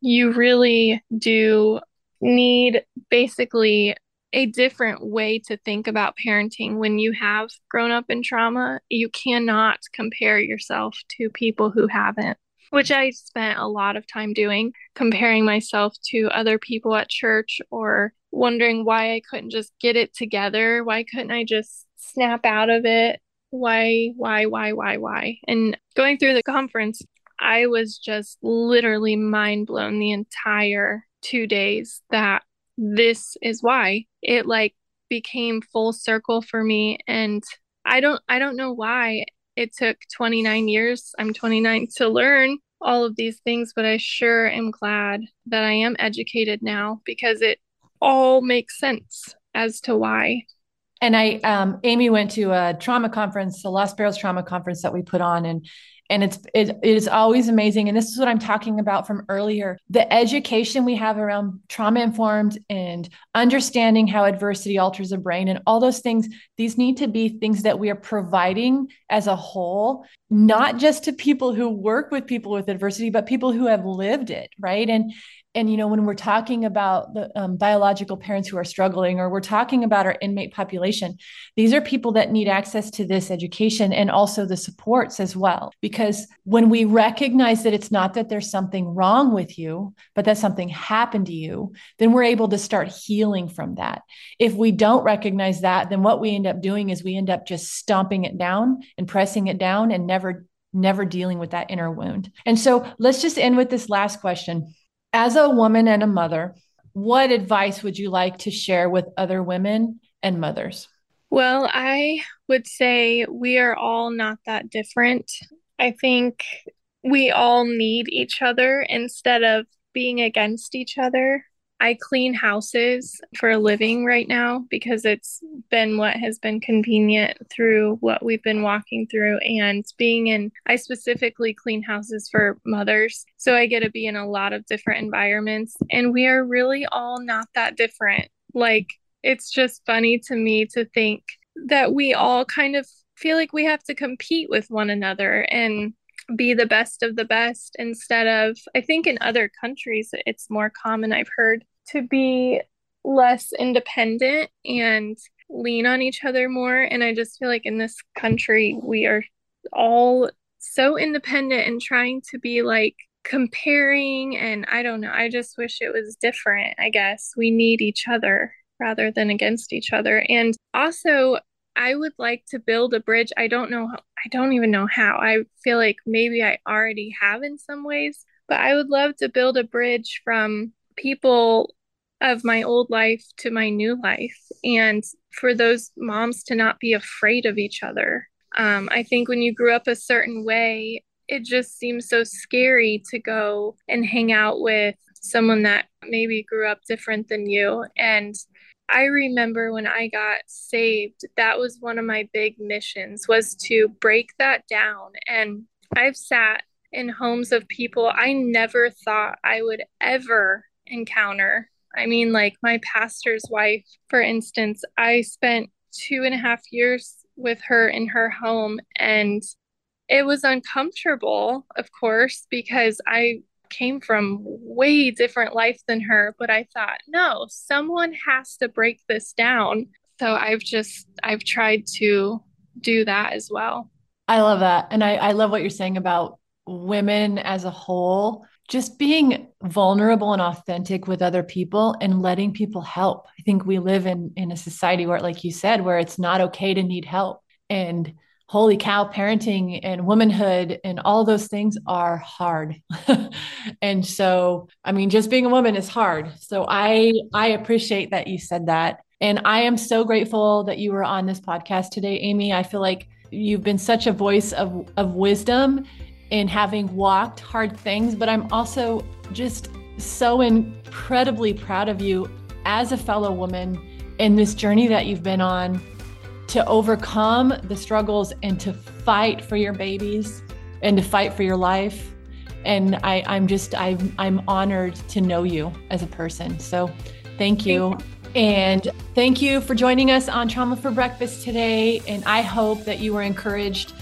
you 0.00 0.32
really 0.32 1.02
do 1.16 1.80
need 2.20 2.84
basically 3.10 3.96
a 4.32 4.46
different 4.46 5.04
way 5.04 5.38
to 5.46 5.56
think 5.56 5.86
about 5.86 6.14
parenting 6.24 6.76
when 6.76 6.98
you 6.98 7.12
have 7.12 7.48
grown 7.70 7.90
up 7.90 8.06
in 8.08 8.22
trauma. 8.22 8.80
You 8.88 9.08
cannot 9.08 9.78
compare 9.92 10.38
yourself 10.38 10.96
to 11.16 11.30
people 11.30 11.70
who 11.70 11.86
haven't, 11.86 12.38
which 12.70 12.90
I 12.90 13.10
spent 13.10 13.58
a 13.58 13.66
lot 13.66 13.96
of 13.96 14.06
time 14.06 14.34
doing, 14.34 14.72
comparing 14.94 15.44
myself 15.44 15.94
to 16.10 16.28
other 16.28 16.58
people 16.58 16.94
at 16.94 17.08
church 17.08 17.60
or 17.70 18.12
wondering 18.30 18.84
why 18.84 19.14
I 19.14 19.22
couldn't 19.28 19.50
just 19.50 19.72
get 19.80 19.96
it 19.96 20.14
together. 20.14 20.84
Why 20.84 21.04
couldn't 21.04 21.30
I 21.30 21.44
just 21.44 21.86
snap 21.96 22.44
out 22.44 22.68
of 22.68 22.84
it 22.84 23.20
why, 23.50 24.12
why, 24.16 24.46
why, 24.46 24.72
why, 24.72 24.96
why? 24.98 25.38
And 25.46 25.78
going 25.94 26.18
through 26.18 26.34
the 26.34 26.42
conference, 26.42 27.02
I 27.40 27.66
was 27.66 27.98
just 27.98 28.38
literally 28.42 29.16
mind 29.16 29.66
blown 29.66 29.98
the 29.98 30.12
entire 30.12 31.04
two 31.22 31.46
days 31.46 32.02
that 32.10 32.42
this 32.78 33.36
is 33.42 33.62
why 33.62 34.04
it 34.22 34.46
like 34.46 34.74
became 35.10 35.60
full 35.60 35.92
circle 35.92 36.40
for 36.40 36.62
me. 36.62 36.98
And 37.06 37.42
I 37.84 38.00
don't, 38.00 38.22
I 38.28 38.38
don't 38.38 38.56
know 38.56 38.72
why 38.72 39.24
it 39.56 39.74
took 39.76 39.98
29 40.14 40.68
years. 40.68 41.12
I'm 41.18 41.34
29 41.34 41.88
to 41.96 42.08
learn 42.08 42.58
all 42.80 43.04
of 43.04 43.16
these 43.16 43.40
things, 43.40 43.72
but 43.74 43.84
I 43.84 43.96
sure 43.96 44.48
am 44.48 44.70
glad 44.70 45.22
that 45.46 45.64
I 45.64 45.72
am 45.72 45.96
educated 45.98 46.62
now 46.62 47.00
because 47.04 47.42
it 47.42 47.58
all 48.00 48.40
makes 48.40 48.78
sense 48.78 49.34
as 49.54 49.80
to 49.82 49.96
why 49.96 50.44
and 51.00 51.16
I, 51.16 51.36
um, 51.44 51.80
Amy 51.84 52.10
went 52.10 52.32
to 52.32 52.50
a 52.50 52.76
trauma 52.78 53.08
conference, 53.08 53.62
the 53.62 53.70
Lost 53.70 53.96
Barrels 53.96 54.18
trauma 54.18 54.42
conference 54.42 54.82
that 54.82 54.92
we 54.92 55.02
put 55.02 55.20
on, 55.20 55.46
and 55.46 55.66
and 56.10 56.24
it's 56.24 56.38
it, 56.54 56.70
it 56.70 56.96
is 56.96 57.06
always 57.06 57.48
amazing. 57.48 57.88
And 57.88 57.96
this 57.96 58.08
is 58.08 58.18
what 58.18 58.28
I'm 58.28 58.38
talking 58.38 58.80
about 58.80 59.06
from 59.06 59.24
earlier: 59.28 59.78
the 59.90 60.10
education 60.12 60.84
we 60.84 60.96
have 60.96 61.18
around 61.18 61.60
trauma 61.68 62.00
informed 62.00 62.58
and 62.70 63.08
understanding 63.34 64.06
how 64.06 64.24
adversity 64.24 64.78
alters 64.78 65.10
the 65.10 65.18
brain, 65.18 65.48
and 65.48 65.60
all 65.66 65.80
those 65.80 66.00
things. 66.00 66.28
These 66.56 66.78
need 66.78 66.96
to 66.98 67.08
be 67.08 67.28
things 67.28 67.62
that 67.62 67.78
we 67.78 67.90
are 67.90 67.96
providing 67.96 68.88
as 69.10 69.26
a 69.26 69.36
whole, 69.36 70.04
not 70.30 70.78
just 70.78 71.04
to 71.04 71.12
people 71.12 71.54
who 71.54 71.68
work 71.68 72.10
with 72.10 72.26
people 72.26 72.52
with 72.52 72.68
adversity, 72.68 73.10
but 73.10 73.26
people 73.26 73.52
who 73.52 73.66
have 73.66 73.84
lived 73.84 74.30
it, 74.30 74.50
right? 74.58 74.88
And 74.88 75.12
and 75.58 75.68
you 75.68 75.76
know 75.76 75.88
when 75.88 76.04
we're 76.04 76.14
talking 76.14 76.64
about 76.64 77.14
the 77.14 77.30
um, 77.38 77.56
biological 77.56 78.16
parents 78.16 78.48
who 78.48 78.56
are 78.56 78.64
struggling 78.64 79.18
or 79.18 79.28
we're 79.28 79.40
talking 79.40 79.82
about 79.82 80.06
our 80.06 80.16
inmate 80.20 80.54
population 80.54 81.18
these 81.56 81.74
are 81.74 81.80
people 81.80 82.12
that 82.12 82.30
need 82.30 82.46
access 82.46 82.90
to 82.92 83.04
this 83.04 83.30
education 83.30 83.92
and 83.92 84.10
also 84.10 84.46
the 84.46 84.56
supports 84.56 85.18
as 85.18 85.34
well. 85.34 85.72
Because 85.80 86.26
when 86.44 86.70
we 86.70 86.84
recognize 86.84 87.64
that 87.64 87.74
it's 87.74 87.90
not 87.90 88.14
that 88.14 88.28
there's 88.28 88.50
something 88.50 88.86
wrong 88.86 89.34
with 89.34 89.58
you 89.58 89.94
but 90.14 90.24
that 90.24 90.38
something 90.38 90.68
happened 90.68 91.26
to 91.26 91.32
you 91.32 91.72
then 91.98 92.12
we're 92.12 92.22
able 92.22 92.48
to 92.48 92.58
start 92.58 92.88
healing 92.88 93.48
from 93.48 93.74
that. 93.74 94.02
If 94.38 94.54
we 94.54 94.70
don't 94.70 95.02
recognize 95.02 95.62
that 95.62 95.90
then 95.90 96.02
what 96.02 96.20
we 96.20 96.34
end 96.34 96.46
up 96.46 96.62
doing 96.62 96.90
is 96.90 97.02
we 97.02 97.16
end 97.16 97.30
up 97.30 97.46
just 97.46 97.74
stomping 97.74 98.24
it 98.24 98.38
down 98.38 98.80
and 98.96 99.08
pressing 99.08 99.48
it 99.48 99.58
down 99.58 99.90
and 99.90 100.06
never 100.06 100.46
never 100.72 101.04
dealing 101.04 101.38
with 101.38 101.50
that 101.50 101.70
inner 101.70 101.90
wound. 101.90 102.30
And 102.44 102.58
so 102.58 102.86
let's 102.98 103.22
just 103.22 103.38
end 103.38 103.56
with 103.56 103.70
this 103.70 103.88
last 103.88 104.20
question 104.20 104.74
as 105.12 105.36
a 105.36 105.48
woman 105.48 105.88
and 105.88 106.02
a 106.02 106.06
mother, 106.06 106.54
what 106.92 107.30
advice 107.30 107.82
would 107.82 107.98
you 107.98 108.10
like 108.10 108.38
to 108.38 108.50
share 108.50 108.88
with 108.88 109.06
other 109.16 109.42
women 109.42 110.00
and 110.22 110.40
mothers? 110.40 110.88
Well, 111.30 111.68
I 111.72 112.20
would 112.48 112.66
say 112.66 113.26
we 113.26 113.58
are 113.58 113.76
all 113.76 114.10
not 114.10 114.38
that 114.46 114.70
different. 114.70 115.30
I 115.78 115.92
think 115.92 116.42
we 117.04 117.30
all 117.30 117.64
need 117.64 118.08
each 118.08 118.42
other 118.42 118.82
instead 118.82 119.42
of 119.42 119.66
being 119.92 120.20
against 120.20 120.74
each 120.74 120.98
other. 120.98 121.44
I 121.80 121.96
clean 122.00 122.34
houses 122.34 123.20
for 123.36 123.50
a 123.50 123.58
living 123.58 124.04
right 124.04 124.26
now 124.26 124.64
because 124.68 125.04
it's 125.04 125.40
been 125.70 125.96
what 125.96 126.16
has 126.16 126.38
been 126.38 126.60
convenient 126.60 127.38
through 127.50 127.96
what 128.00 128.24
we've 128.24 128.42
been 128.42 128.62
walking 128.62 129.06
through 129.10 129.38
and 129.38 129.84
being 129.96 130.26
in 130.26 130.50
I 130.66 130.76
specifically 130.76 131.54
clean 131.54 131.82
houses 131.82 132.28
for 132.30 132.58
mothers. 132.64 133.24
So 133.36 133.54
I 133.54 133.66
get 133.66 133.80
to 133.80 133.90
be 133.90 134.06
in 134.06 134.16
a 134.16 134.28
lot 134.28 134.52
of 134.52 134.66
different 134.66 135.04
environments 135.04 135.76
and 135.90 136.12
we 136.12 136.26
are 136.26 136.44
really 136.44 136.86
all 136.86 137.20
not 137.20 137.48
that 137.54 137.76
different. 137.76 138.28
Like 138.54 138.88
it's 139.22 139.50
just 139.50 139.82
funny 139.86 140.18
to 140.26 140.34
me 140.36 140.66
to 140.66 140.84
think 140.86 141.22
that 141.66 141.92
we 141.92 142.14
all 142.14 142.44
kind 142.44 142.76
of 142.76 142.86
feel 143.16 143.36
like 143.36 143.52
we 143.52 143.64
have 143.64 143.82
to 143.84 143.94
compete 143.94 144.48
with 144.48 144.66
one 144.68 144.90
another 144.90 145.42
and 145.50 145.92
be 146.36 146.54
the 146.54 146.66
best 146.66 147.02
of 147.02 147.16
the 147.16 147.24
best 147.24 147.74
instead 147.78 148.26
of 148.26 148.58
i 148.74 148.80
think 148.80 149.06
in 149.06 149.16
other 149.20 149.50
countries 149.60 150.10
it's 150.26 150.50
more 150.50 150.70
common 150.70 151.12
i've 151.12 151.30
heard 151.36 151.64
to 151.86 152.02
be 152.02 152.60
less 153.04 153.52
independent 153.58 154.50
and 154.64 155.16
lean 155.50 155.86
on 155.86 156.02
each 156.02 156.24
other 156.24 156.48
more. 156.48 156.80
And 156.80 157.02
i 157.02 157.14
just 157.14 157.38
feel 157.38 157.48
like 157.48 157.64
in 157.64 157.78
this 157.78 157.96
country 158.16 158.78
we 158.82 159.06
are 159.06 159.22
all 159.72 160.30
so 160.58 160.98
independent 160.98 161.66
and 161.66 161.80
trying 161.80 162.22
to 162.30 162.38
be 162.38 162.62
like 162.62 162.96
comparing. 163.24 164.36
And 164.36 164.66
i 164.70 164.82
don't 164.82 165.00
know 165.00 165.12
i 165.12 165.28
just 165.28 165.56
wish 165.58 165.78
it 165.80 165.92
was 165.92 166.16
different 166.20 166.74
i 166.78 166.90
guess. 166.90 167.32
We 167.36 167.50
need 167.50 167.80
each 167.80 168.06
other 168.08 168.52
rather 168.80 169.10
than 169.10 169.30
against 169.30 169.72
each 169.72 169.92
other. 169.92 170.24
And 170.28 170.54
also 170.74 171.38
I 171.78 171.94
would 171.94 172.12
like 172.18 172.44
to 172.48 172.58
build 172.58 172.92
a 172.92 173.00
bridge. 173.00 173.32
I 173.36 173.46
don't 173.46 173.70
know, 173.70 173.88
I 173.88 174.28
don't 174.30 174.52
even 174.52 174.72
know 174.72 174.88
how. 174.90 175.18
I 175.22 175.44
feel 175.62 175.78
like 175.78 175.96
maybe 176.04 176.42
I 176.42 176.58
already 176.68 177.14
have 177.20 177.44
in 177.44 177.56
some 177.56 177.84
ways, 177.84 178.26
but 178.48 178.58
I 178.58 178.74
would 178.74 178.88
love 178.88 179.16
to 179.18 179.28
build 179.28 179.56
a 179.56 179.64
bridge 179.64 180.20
from 180.24 180.72
people 180.96 181.74
of 182.20 182.44
my 182.44 182.64
old 182.64 182.90
life 182.90 183.24
to 183.38 183.52
my 183.52 183.70
new 183.70 183.96
life 184.02 184.36
and 184.64 185.04
for 185.30 185.54
those 185.54 185.92
moms 185.96 186.42
to 186.44 186.56
not 186.56 186.80
be 186.80 186.92
afraid 186.94 187.46
of 187.46 187.58
each 187.58 187.84
other. 187.84 188.28
Um, 188.56 188.88
I 188.90 189.04
think 189.04 189.28
when 189.28 189.40
you 189.40 189.54
grew 189.54 189.72
up 189.72 189.86
a 189.86 189.94
certain 189.94 190.44
way, 190.44 191.04
it 191.28 191.44
just 191.44 191.78
seems 191.78 192.08
so 192.08 192.24
scary 192.24 193.04
to 193.10 193.20
go 193.20 193.76
and 193.88 194.04
hang 194.04 194.32
out 194.32 194.60
with 194.60 194.96
someone 195.14 195.62
that 195.62 195.86
maybe 196.02 196.42
grew 196.42 196.66
up 196.66 196.80
different 196.88 197.28
than 197.28 197.48
you. 197.48 197.84
And 197.96 198.34
I 198.88 199.04
remember 199.04 199.72
when 199.72 199.86
I 199.86 200.08
got 200.08 200.38
saved, 200.46 201.26
that 201.36 201.58
was 201.58 201.78
one 201.80 201.98
of 201.98 202.04
my 202.04 202.28
big 202.32 202.56
missions 202.58 203.28
was 203.28 203.54
to 203.66 203.88
break 203.88 204.30
that 204.38 204.66
down. 204.68 205.12
And 205.26 205.64
I've 205.94 206.16
sat 206.16 206.62
in 206.92 207.08
homes 207.08 207.52
of 207.52 207.68
people 207.68 208.10
I 208.12 208.32
never 208.32 208.90
thought 208.90 209.38
I 209.44 209.62
would 209.62 209.82
ever 210.00 210.64
encounter. 210.86 211.70
I 211.94 212.06
mean, 212.06 212.32
like 212.32 212.56
my 212.62 212.80
pastor's 212.82 213.44
wife, 213.50 213.84
for 214.08 214.20
instance, 214.20 214.82
I 214.96 215.22
spent 215.22 215.70
two 215.92 216.24
and 216.24 216.34
a 216.34 216.38
half 216.38 216.62
years 216.70 217.16
with 217.36 217.60
her 217.66 217.88
in 217.88 218.08
her 218.08 218.30
home 218.30 218.80
and 218.96 219.42
it 220.08 220.24
was 220.24 220.42
uncomfortable, 220.42 221.66
of 221.76 221.90
course, 221.92 222.46
because 222.50 223.00
I 223.06 223.42
came 223.70 224.00
from 224.00 224.38
way 224.42 225.10
different 225.10 225.54
life 225.54 225.80
than 225.86 226.00
her, 226.02 226.34
but 226.38 226.50
I 226.50 226.66
thought, 226.72 226.98
no, 227.06 227.46
someone 227.48 228.12
has 228.26 228.56
to 228.58 228.68
break 228.68 229.00
this 229.08 229.32
down. 229.32 229.88
So 230.18 230.34
I've 230.34 230.60
just 230.60 231.06
I've 231.22 231.44
tried 231.44 231.86
to 231.96 232.42
do 232.80 233.04
that 233.04 233.32
as 233.32 233.48
well. 233.50 233.90
I 234.26 234.40
love 234.40 234.60
that. 234.60 234.88
And 234.90 235.02
I, 235.02 235.14
I 235.14 235.32
love 235.32 235.50
what 235.50 235.62
you're 235.62 235.70
saying 235.70 235.96
about 235.96 236.38
women 236.66 237.38
as 237.38 237.64
a 237.64 237.70
whole, 237.70 238.44
just 238.68 238.98
being 238.98 239.48
vulnerable 239.62 240.34
and 240.34 240.42
authentic 240.42 241.08
with 241.08 241.22
other 241.22 241.42
people 241.42 241.96
and 242.00 242.20
letting 242.20 242.52
people 242.52 242.82
help. 242.82 243.26
I 243.38 243.42
think 243.42 243.64
we 243.64 243.78
live 243.78 244.06
in 244.06 244.32
in 244.36 244.52
a 244.52 244.56
society 244.56 245.06
where, 245.06 245.20
like 245.20 245.44
you 245.44 245.52
said, 245.52 245.84
where 245.84 245.98
it's 245.98 246.18
not 246.18 246.40
okay 246.42 246.74
to 246.74 246.82
need 246.82 247.04
help. 247.04 247.40
And 247.70 248.12
holy 248.48 248.78
cow, 248.78 249.04
parenting 249.04 249.78
and 249.82 250.06
womanhood 250.06 250.80
and 250.82 251.00
all 251.00 251.22
those 251.22 251.48
things 251.48 251.76
are 251.86 252.16
hard. 252.16 252.80
and 253.82 254.04
so, 254.04 254.68
I 254.82 254.92
mean, 254.92 255.10
just 255.10 255.28
being 255.28 255.44
a 255.44 255.50
woman 255.50 255.76
is 255.76 255.86
hard. 255.86 256.32
So 256.40 256.64
I 256.66 257.12
I 257.34 257.48
appreciate 257.48 258.10
that 258.10 258.26
you 258.26 258.38
said 258.38 258.66
that. 258.66 259.00
And 259.20 259.42
I 259.44 259.60
am 259.60 259.76
so 259.76 260.04
grateful 260.04 260.64
that 260.64 260.78
you 260.78 260.92
were 260.92 261.04
on 261.04 261.26
this 261.26 261.40
podcast 261.40 261.90
today, 261.90 262.18
Amy. 262.20 262.52
I 262.52 262.62
feel 262.62 262.80
like 262.80 263.08
you've 263.30 263.62
been 263.62 263.78
such 263.78 264.06
a 264.06 264.12
voice 264.12 264.52
of, 264.52 264.88
of 264.96 265.12
wisdom 265.12 265.84
in 266.30 266.48
having 266.48 266.94
walked 266.94 267.40
hard 267.40 267.76
things, 267.76 268.14
but 268.14 268.28
I'm 268.28 268.50
also 268.52 269.04
just 269.32 269.68
so 269.98 270.40
incredibly 270.40 271.52
proud 271.52 271.88
of 271.88 272.00
you 272.00 272.30
as 272.64 272.92
a 272.92 272.96
fellow 272.96 273.32
woman 273.32 273.78
in 274.18 274.36
this 274.36 274.54
journey 274.54 274.88
that 274.88 275.06
you've 275.06 275.22
been 275.22 275.40
on 275.40 275.80
to 276.48 276.66
overcome 276.66 277.54
the 277.64 277.76
struggles 277.76 278.32
and 278.42 278.60
to 278.60 278.72
fight 278.72 279.44
for 279.44 279.56
your 279.56 279.72
babies 279.72 280.42
and 280.82 280.96
to 280.96 281.02
fight 281.02 281.34
for 281.34 281.42
your 281.42 281.56
life. 281.56 282.12
And 282.64 282.96
I, 282.96 283.22
I'm 283.26 283.46
just, 283.46 283.74
I'm, 283.74 284.14
I'm 284.18 284.42
honored 284.48 284.94
to 285.10 285.20
know 285.20 285.44
you 285.44 285.72
as 285.90 286.02
a 286.02 286.06
person. 286.06 286.58
So 286.58 286.90
thank 287.36 287.64
you. 287.64 287.90
Thank 287.90 288.02
you. 288.02 288.18
And 288.34 288.88
thank 289.14 289.40
you 289.40 289.60
for 289.60 289.74
joining 289.74 290.10
us 290.10 290.28
on 290.28 290.48
Trauma 290.48 290.76
for 290.76 290.90
Breakfast 290.90 291.44
today. 291.44 292.02
And 292.06 292.22
I 292.24 292.42
hope 292.42 292.84
that 292.84 292.98
you 292.98 293.14
were 293.14 293.22
encouraged 293.22 293.94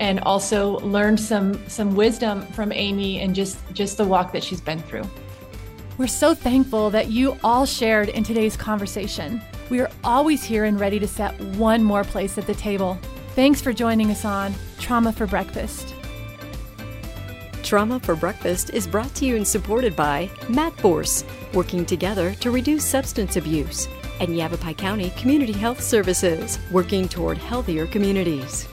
and 0.00 0.20
also 0.20 0.78
learned 0.80 1.20
some 1.20 1.68
some 1.68 1.94
wisdom 1.94 2.42
from 2.48 2.72
Amy 2.72 3.20
and 3.20 3.34
just 3.34 3.58
just 3.72 3.96
the 3.96 4.04
walk 4.04 4.32
that 4.32 4.42
she's 4.42 4.60
been 4.60 4.80
through. 4.80 5.08
We're 5.98 6.06
so 6.08 6.34
thankful 6.34 6.90
that 6.90 7.10
you 7.10 7.36
all 7.44 7.66
shared 7.66 8.08
in 8.08 8.24
today's 8.24 8.56
conversation. 8.56 9.40
We 9.72 9.80
are 9.80 9.90
always 10.04 10.44
here 10.44 10.66
and 10.66 10.78
ready 10.78 10.98
to 10.98 11.08
set 11.08 11.40
one 11.56 11.82
more 11.82 12.04
place 12.04 12.36
at 12.36 12.46
the 12.46 12.54
table. 12.54 12.98
Thanks 13.28 13.62
for 13.62 13.72
joining 13.72 14.10
us 14.10 14.22
on 14.22 14.54
Trauma 14.78 15.14
for 15.14 15.26
Breakfast. 15.26 15.94
Trauma 17.62 17.98
for 17.98 18.14
Breakfast 18.14 18.68
is 18.74 18.86
brought 18.86 19.14
to 19.14 19.24
you 19.24 19.34
and 19.34 19.48
supported 19.48 19.96
by 19.96 20.28
MATForce, 20.48 21.24
working 21.54 21.86
together 21.86 22.34
to 22.34 22.50
reduce 22.50 22.84
substance 22.84 23.36
abuse, 23.36 23.88
and 24.20 24.36
Yavapai 24.36 24.74
County 24.74 25.08
Community 25.16 25.54
Health 25.54 25.82
Services, 25.82 26.58
working 26.70 27.08
toward 27.08 27.38
healthier 27.38 27.86
communities. 27.86 28.68